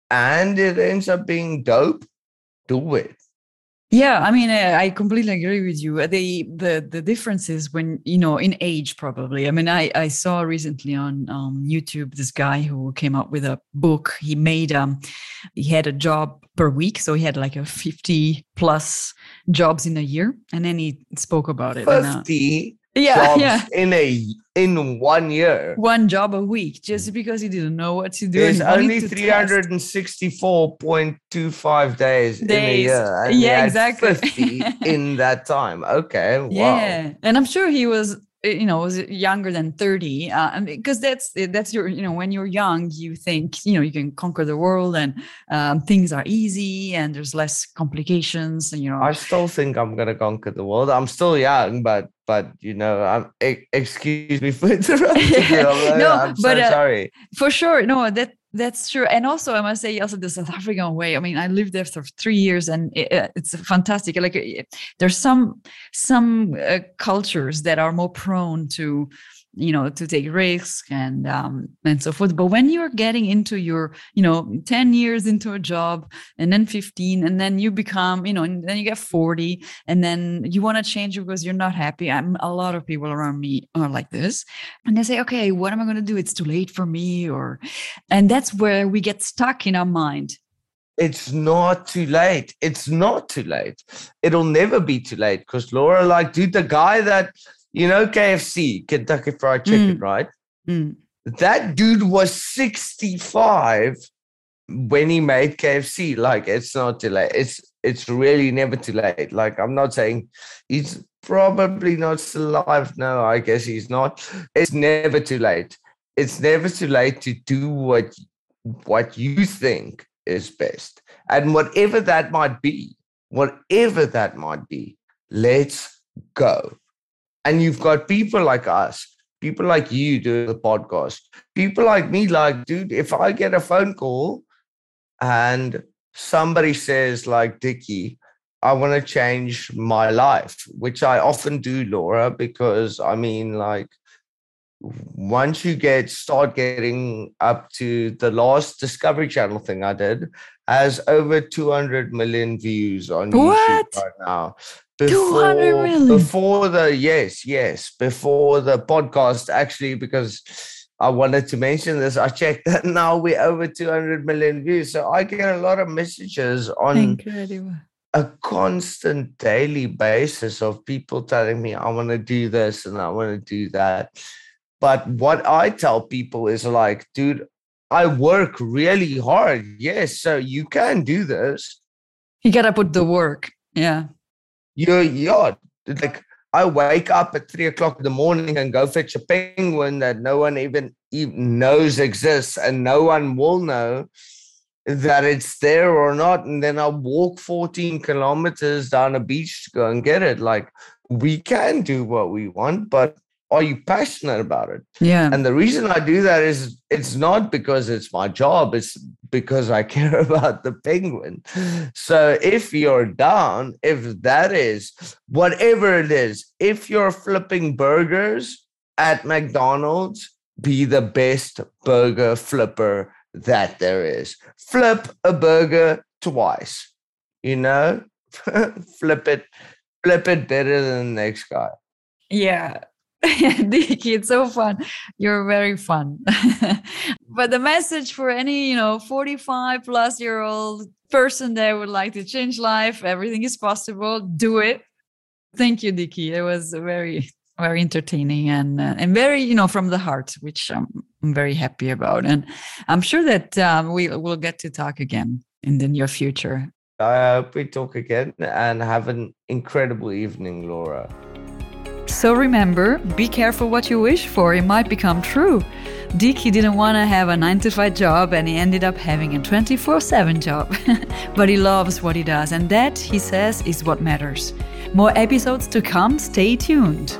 and 0.10 0.58
it 0.60 0.78
ends 0.78 1.08
up 1.10 1.26
being 1.28 1.64
dope, 1.64 2.04
do 2.68 2.96
it. 2.96 3.16
Yeah, 3.94 4.20
I 4.22 4.32
mean, 4.32 4.50
I 4.50 4.90
completely 4.90 5.34
agree 5.34 5.68
with 5.68 5.84
you. 5.84 6.00
Uh, 6.00 6.08
The 6.08 6.48
the 6.56 6.88
the 6.90 7.02
difference 7.02 7.50
is 7.50 7.74
when 7.74 8.00
you 8.06 8.18
know 8.18 8.38
in 8.38 8.56
age 8.62 8.96
probably. 8.96 9.48
I 9.50 9.52
mean, 9.52 9.68
I 9.68 9.92
I 9.94 10.08
saw 10.08 10.42
recently 10.42 10.96
on 10.96 11.30
um, 11.30 11.66
YouTube 11.68 12.16
this 12.16 12.32
guy 12.32 12.62
who 12.62 12.94
came 12.94 13.16
up 13.20 13.32
with 13.32 13.44
a 13.44 13.60
book. 13.74 14.16
He 14.22 14.36
made 14.36 14.72
um 14.72 15.00
he 15.56 15.64
had 15.76 15.88
a 15.88 15.92
job 15.92 16.40
per 16.56 16.70
week, 16.70 17.00
so 17.00 17.16
he 17.16 17.24
had 17.26 17.36
like 17.36 17.58
a 17.58 17.66
fifty 17.66 18.46
plus 18.56 19.14
jobs 19.50 19.86
in 19.86 19.98
a 19.98 20.02
year, 20.16 20.38
and 20.54 20.64
then 20.64 20.80
he 20.80 21.06
spoke 21.18 21.50
about 21.50 21.76
it. 21.76 21.88
and, 21.88 22.06
uh, 22.06 22.24
50 22.24 22.78
yeah, 22.96 23.16
jobs 23.16 23.42
yeah, 23.42 23.66
in 23.74 23.94
a 23.94 24.26
in 24.56 25.00
one 25.00 25.32
year. 25.32 25.76
one 25.78 26.10
job 26.10 26.36
a 26.36 26.44
week 26.44 26.82
just 26.82 27.14
because 27.14 27.40
he 27.40 27.48
didn't 27.48 27.78
know 27.78 27.94
what 27.96 28.12
to 28.14 28.28
do. 28.28 28.38
There's 28.40 28.60
only 28.60 29.00
364.25 29.00 31.98
days, 31.98 32.42
in 32.42 32.52
a 32.52 32.82
year. 32.82 33.24
and 33.24 33.40
Yeah, 33.40 33.64
exactly. 33.64 34.14
50 34.14 34.64
in 34.86 35.16
that 35.18 35.46
time. 35.46 35.86
Okay. 35.86 36.40
Wow. 36.40 36.50
Yeah, 36.50 37.14
and 37.24 37.38
I'm 37.38 37.46
sure 37.46 37.70
he 37.70 37.88
was, 37.88 38.16
uh, 38.46 38.50
you 38.50 38.66
know, 38.66 38.80
was 38.80 39.00
younger 39.00 39.54
than 39.54 39.72
30, 39.72 40.32
uh, 40.32 40.60
because 40.60 41.00
that's 41.00 41.32
that's 41.32 41.74
your, 41.74 41.88
you 41.88 42.02
know, 42.02 42.12
when 42.12 42.34
you're 42.34 42.46
young, 42.46 42.90
you 42.92 43.16
think, 43.16 43.66
you 43.66 43.76
know, 43.76 43.82
you 43.82 43.94
can 43.94 44.12
conquer 44.12 44.44
the 44.44 44.58
world 44.58 44.98
and 44.98 45.14
um, 45.50 45.80
things 45.80 46.12
are 46.12 46.24
easy 46.26 46.94
and 46.94 47.16
there's 47.16 47.34
less 47.34 47.66
complications, 47.66 48.74
and 48.74 48.84
you 48.84 48.90
know, 48.90 49.02
I 49.02 49.14
still 49.14 49.48
think 49.48 49.78
I'm 49.78 49.96
gonna 49.96 50.16
conquer 50.16 50.52
the 50.52 50.66
world. 50.66 50.90
I'm 50.90 51.08
still 51.08 51.38
young, 51.38 51.84
but 51.84 52.10
but 52.32 52.46
you 52.62 52.74
know, 52.74 53.04
I'm 53.04 53.24
excuse 53.74 54.42
me 54.42 54.52
for 54.60 54.70
interrupting 54.72 55.28
you. 55.28 55.64
No, 56.04 56.10
I'm 56.24 56.36
so 56.38 56.48
but, 56.48 56.58
uh, 56.58 56.72
sorry. 56.78 57.12
for 57.40 57.50
sure 57.52 57.80
no 57.86 58.10
that 58.10 58.30
that's 58.62 58.90
true 58.94 59.06
and 59.16 59.24
also 59.32 59.50
i 59.54 59.62
must 59.68 59.82
say 59.82 60.00
also 60.00 60.18
the 60.18 60.30
south 60.30 60.50
african 60.50 60.94
way 61.00 61.10
i 61.18 61.20
mean 61.26 61.38
i 61.46 61.48
lived 61.48 61.72
there 61.74 61.90
for 61.94 62.04
three 62.22 62.40
years 62.48 62.66
and 62.74 62.82
it, 63.02 63.08
uh, 63.18 63.28
it's 63.38 63.52
fantastic 63.74 64.14
like 64.26 64.36
uh, 64.36 64.64
there's 65.00 65.20
some 65.28 65.42
some 66.10 66.28
uh, 66.72 66.80
cultures 67.10 67.58
that 67.68 67.78
are 67.84 67.94
more 68.02 68.12
prone 68.26 68.62
to 68.78 69.10
you 69.54 69.72
know 69.72 69.90
to 69.90 70.08
take 70.08 70.32
risks 70.32 70.84
and 70.90 71.28
um 71.28 71.68
and 71.84 72.02
so 72.02 72.12
forth 72.12 72.36
but 72.36 72.46
when 72.46 72.70
you're 72.70 72.90
getting 72.90 73.26
into 73.26 73.58
your 73.58 73.94
you 74.14 74.24
know 74.24 74.50
10 74.66 74.94
years 74.94 75.28
into 75.28 75.54
a 75.54 75.60
job 75.60 76.10
and 76.38 76.54
then 76.54 76.66
15 76.66 77.26
and 77.26 77.40
then 77.40 77.60
you 77.60 77.70
become 77.70 78.26
you 78.26 78.34
know 78.34 78.44
and 78.44 78.68
then 78.68 78.78
you 78.78 78.84
get 78.84 78.98
40 78.98 79.64
and 79.88 80.04
then 80.04 80.46
you 80.50 80.62
want 80.62 80.78
to 80.78 80.90
change 80.90 81.18
because 81.18 81.44
you're 81.44 81.54
not 81.54 81.76
happy 81.76 82.10
i'm 82.10 82.38
a 82.40 82.54
lot 82.54 82.76
of 82.76 82.86
people 82.86 83.08
around 83.08 83.40
me 83.40 83.68
are 83.76 83.90
like 83.90 84.10
this 84.10 84.46
and 84.86 84.96
they 84.96 85.04
say 85.04 85.20
okay 85.20 85.52
what 85.52 85.74
am 85.74 85.82
i 85.82 85.84
going 85.84 85.98
to 85.98 86.02
do 86.02 86.18
it's 86.18 86.34
too 86.34 86.46
late 86.46 86.72
for 86.72 86.86
me 86.86 87.30
or 87.30 87.60
and 88.10 88.30
that's 88.30 88.54
where 88.54 88.88
we 88.88 89.02
get 89.02 89.22
stuck 89.22 89.68
in 89.68 89.76
our 89.76 89.86
mind 89.86 90.38
It's 90.98 91.32
not 91.32 91.88
too 91.88 92.06
late. 92.06 92.54
It's 92.62 92.88
not 92.88 93.28
too 93.30 93.44
late. 93.44 93.82
It'll 94.22 94.44
never 94.44 94.80
be 94.80 95.00
too 95.00 95.16
late 95.16 95.40
because 95.40 95.74
Laura, 95.74 96.06
like, 96.06 96.32
dude, 96.34 96.54
the 96.54 96.62
guy 96.62 97.02
that 97.02 97.32
you 97.74 97.88
know, 97.88 98.08
KFC, 98.08 98.88
Kentucky 98.88 99.32
Fried 99.32 99.66
Chicken, 99.66 99.98
right? 100.00 100.28
Mm. 100.68 100.96
That 101.26 101.76
dude 101.76 102.04
was 102.04 102.34
65 102.34 103.96
when 104.68 105.10
he 105.10 105.20
made 105.20 105.58
KFC. 105.58 106.18
Like, 106.18 106.48
it's 106.48 106.76
not 106.76 107.00
too 107.00 107.10
late. 107.10 107.32
It's 107.34 107.62
it's 107.84 108.08
really 108.08 108.52
never 108.52 108.76
too 108.76 108.94
late. 108.94 109.32
Like, 109.32 109.60
I'm 109.60 109.74
not 109.74 109.94
saying 109.94 110.30
he's 110.70 111.04
probably 111.22 111.96
not 111.96 112.20
still 112.20 112.58
alive. 112.58 112.98
No, 112.98 113.24
I 113.24 113.40
guess 113.40 113.66
he's 113.66 113.90
not. 113.90 114.28
It's 114.56 114.74
never 114.74 115.20
too 115.20 115.40
late. 115.40 115.78
It's 116.18 116.40
never 116.40 116.70
too 116.70 116.88
late 116.88 117.22
to 117.22 117.34
do 117.34 117.70
what 117.70 118.14
what 118.86 119.18
you 119.18 119.46
think 119.46 120.06
is 120.26 120.50
best. 120.50 121.02
And 121.30 121.54
whatever 121.54 122.00
that 122.02 122.32
might 122.32 122.62
be, 122.62 122.96
whatever 123.30 124.06
that 124.06 124.38
might 124.38 124.68
be, 124.68 124.98
let's 125.30 126.02
go. 126.34 126.78
And 127.46 127.62
you've 127.62 127.80
got 127.80 128.08
people 128.08 128.44
like 128.44 128.68
us, 128.68 129.08
people 129.40 129.66
like 129.66 129.92
you 129.92 130.20
doing 130.20 130.48
the 130.48 130.56
podcast, 130.56 131.22
people 131.56 131.86
like 131.86 132.10
me, 132.10 132.28
like, 132.28 132.66
dude, 132.66 132.92
if 132.92 133.14
I 133.14 133.32
get 133.32 133.54
a 133.54 133.60
phone 133.60 133.94
call 133.94 134.44
and 135.22 135.84
somebody 136.14 136.74
says, 136.74 137.26
like, 137.26 137.60
Dickie, 137.60 138.20
I 138.62 138.74
want 138.74 138.94
to 138.94 139.02
change 139.02 139.74
my 139.74 140.12
life, 140.12 140.64
which 140.78 141.02
I 141.02 141.18
often 141.20 141.60
do, 141.60 141.84
Laura, 141.86 142.30
because 142.30 143.00
I 143.00 143.16
mean, 143.16 143.54
like, 143.54 143.90
once 144.82 145.64
you 145.64 145.76
get 145.76 146.10
start 146.10 146.56
getting 146.56 147.34
up 147.40 147.70
to 147.72 148.12
the 148.12 148.32
last 148.32 148.80
Discovery 148.80 149.28
Channel 149.28 149.60
thing 149.60 149.84
I 149.84 149.94
did 149.94 150.30
has 150.68 151.00
over 151.08 151.42
200 151.42 152.14
million 152.14 152.60
views 152.60 153.12
on 153.12 153.32
What? 153.32 153.92
YouTube 153.92 154.02
right 154.02 154.12
now. 154.20 154.56
200 155.08 155.76
million? 155.76 156.08
before 156.08 156.70
the 156.70 156.96
yes, 156.96 157.46
yes, 157.46 157.94
before 157.98 158.62
the 158.62 158.78
podcast 158.78 159.50
actually 159.50 159.96
because 159.96 160.42
I 161.00 161.10
wanted 161.10 161.48
to 161.48 161.58
mention 161.58 162.00
this. 162.00 162.18
I 162.18 162.30
checked 162.30 162.66
that 162.66 162.86
now 163.02 163.18
we're 163.18 163.42
over 163.42 163.68
200 163.68 164.26
million 164.26 164.64
views. 164.64 164.92
So 164.92 165.10
I 165.10 165.24
get 165.24 165.56
a 165.56 165.58
lot 165.58 165.80
of 165.80 165.90
messages 165.90 166.70
on 166.70 166.98
incredible 166.98 167.74
a 168.14 168.26
constant 168.44 169.38
daily 169.38 169.86
basis 169.86 170.62
of 170.62 170.86
people 170.86 171.22
telling 171.22 171.62
me 171.62 171.74
I 171.74 171.90
want 171.90 172.10
to 172.10 172.18
do 172.18 172.50
this 172.50 172.86
and 172.86 172.98
I 172.98 173.10
want 173.10 173.32
to 173.32 173.50
do 173.50 173.70
that. 173.70 174.22
But 174.82 175.08
what 175.08 175.48
I 175.48 175.70
tell 175.70 176.02
people 176.02 176.48
is 176.48 176.66
like, 176.66 177.08
dude, 177.14 177.48
I 177.90 178.08
work 178.08 178.58
really 178.60 179.18
hard. 179.18 179.66
Yes, 179.80 180.20
so 180.20 180.38
you 180.38 180.66
can 180.66 181.04
do 181.04 181.24
this. 181.24 181.80
you 182.44 182.52
gotta 182.52 182.74
put 182.74 182.92
the 182.94 183.04
work 183.04 183.52
yeah 183.74 184.08
You're 184.76 185.02
yeah, 185.02 185.56
like 185.88 186.24
I 186.54 186.66
wake 186.66 187.10
up 187.10 187.34
at 187.34 187.50
three 187.50 187.68
o'clock 187.68 187.98
in 187.98 188.04
the 188.04 188.10
morning 188.10 188.58
and 188.58 188.74
go 188.74 188.86
fetch 188.86 189.16
a 189.16 189.20
penguin 189.20 190.00
that 190.00 190.20
no 190.20 190.38
one 190.38 190.58
even, 190.58 190.94
even 191.12 191.60
knows 191.60 191.98
exists 191.98 192.58
and 192.58 192.84
no 192.84 193.04
one 193.04 193.38
will 193.38 193.60
know 193.60 194.08
that 194.86 195.24
it's 195.24 195.60
there 195.60 195.92
or 195.96 196.14
not. 196.14 196.46
And 196.46 196.62
then 196.62 196.78
I'll 196.78 196.92
walk 196.92 197.40
14 197.40 198.02
kilometers 198.02 198.90
down 198.90 199.16
a 199.16 199.20
beach 199.22 199.66
to 199.66 199.72
go 199.72 199.90
and 199.90 200.04
get 200.04 200.24
it. 200.24 200.40
Like 200.40 200.70
we 201.10 201.40
can 201.40 201.84
do 201.84 202.04
what 202.04 202.32
we 202.32 202.50
want, 202.50 202.90
but 202.90 203.18
are 203.52 203.62
you 203.62 203.82
passionate 203.82 204.40
about 204.40 204.70
it? 204.70 204.82
yeah 205.00 205.30
And 205.32 205.46
the 205.46 205.54
reason 205.54 205.92
I 205.92 206.00
do 206.00 206.22
that 206.24 206.42
is 206.42 206.82
it's 206.90 207.16
not 207.16 207.52
because 207.52 207.90
it's 207.90 208.12
my 208.14 208.28
job, 208.28 208.74
it's 208.74 208.98
because 209.30 209.70
I 209.70 209.84
care 209.98 210.20
about 210.20 210.64
the 210.64 210.74
penguin. 210.74 211.44
So 211.94 212.38
if 212.42 212.74
you're 212.74 213.06
down, 213.06 213.76
if 213.84 214.22
that 214.22 214.52
is 214.54 214.94
whatever 215.28 216.00
it 216.00 216.12
is, 216.12 216.46
if 216.60 216.90
you're 216.90 217.12
flipping 217.12 217.76
burgers 217.76 218.66
at 218.98 219.26
McDonald's 219.26 220.30
be 220.60 220.86
the 220.86 221.02
best 221.02 221.60
burger 221.84 222.36
flipper 222.36 223.14
that 223.34 223.80
there 223.80 224.06
is. 224.06 224.36
Flip 224.58 225.08
a 225.24 225.34
burger 225.34 226.06
twice, 226.22 226.94
you 227.44 227.56
know, 227.56 228.04
flip 229.00 229.28
it, 229.28 229.46
flip 230.04 230.28
it 230.28 230.48
better 230.48 230.82
than 230.82 231.16
the 231.16 231.22
next 231.22 231.46
guy. 231.46 231.70
Yeah. 232.30 232.84
Dicky, 233.70 234.16
it's 234.16 234.28
so 234.28 234.48
fun. 234.48 234.84
You're 235.18 235.46
very 235.46 235.78
fun. 235.78 236.20
but 237.30 237.52
the 237.52 237.60
message 237.60 238.14
for 238.14 238.30
any, 238.30 238.70
you 238.70 238.76
know, 238.76 238.98
45 238.98 239.84
plus 239.84 240.20
year 240.20 240.42
old 240.42 240.88
person 241.12 241.54
that 241.54 241.74
would 241.74 241.90
like 241.90 242.14
to 242.14 242.24
change 242.24 242.58
life, 242.58 243.04
everything 243.04 243.44
is 243.44 243.58
possible. 243.58 244.22
Do 244.22 244.58
it. 244.58 244.82
Thank 245.56 245.84
you, 245.84 245.92
Dicky. 245.92 246.34
It 246.34 246.42
was 246.42 246.74
very 246.74 247.30
very 247.60 247.82
entertaining 247.82 248.50
and 248.50 248.82
uh, 248.82 248.96
and 248.98 249.14
very 249.14 249.42
you 249.42 249.54
know 249.54 249.68
from 249.68 249.90
the 249.90 249.98
heart 249.98 250.34
which 250.42 250.72
I'm, 250.72 250.88
I'm 251.22 251.34
very 251.34 251.54
happy 251.54 251.92
about 251.92 252.26
and 252.26 252.46
i'm 252.88 253.02
sure 253.02 253.24
that 253.24 253.56
um, 253.58 253.94
we 253.94 254.08
will 254.08 254.38
get 254.38 254.58
to 254.60 254.70
talk 254.72 255.00
again 255.00 255.44
in 255.62 255.78
the 255.78 255.88
near 255.88 256.08
future 256.08 256.74
i 257.00 257.34
hope 257.36 257.54
we 257.54 257.66
talk 257.66 257.96
again 257.96 258.34
and 258.40 258.82
have 258.82 259.10
an 259.10 259.36
incredible 259.48 260.12
evening 260.12 260.68
laura 260.68 261.08
so 262.12 262.34
remember 262.34 262.98
be 263.16 263.28
careful 263.28 263.70
what 263.70 263.90
you 263.90 264.00
wish 264.00 264.28
for 264.28 264.54
it 264.54 264.64
might 264.64 264.90
become 264.90 265.22
true 265.22 265.64
Dicky 266.18 266.52
didn't 266.52 266.74
want 266.74 266.96
to 266.96 267.06
have 267.06 267.30
a 267.30 267.38
9 267.38 267.60
to 267.62 267.72
5 267.72 267.94
job 267.96 268.34
and 268.34 268.46
he 268.46 268.58
ended 268.58 268.84
up 268.84 268.98
having 268.98 269.34
a 269.36 269.42
24 269.42 270.02
7 270.02 270.42
job. 270.42 270.76
but 271.36 271.48
he 271.48 271.56
loves 271.56 272.02
what 272.02 272.18
he 272.18 272.24
does, 272.24 272.52
and 272.52 272.68
that, 272.68 273.00
he 273.00 273.18
says, 273.18 273.62
is 273.66 273.86
what 273.86 274.02
matters. 274.02 274.54
More 274.94 275.18
episodes 275.18 275.68
to 275.68 275.82
come, 275.82 276.20
stay 276.20 276.58
tuned. 276.58 277.18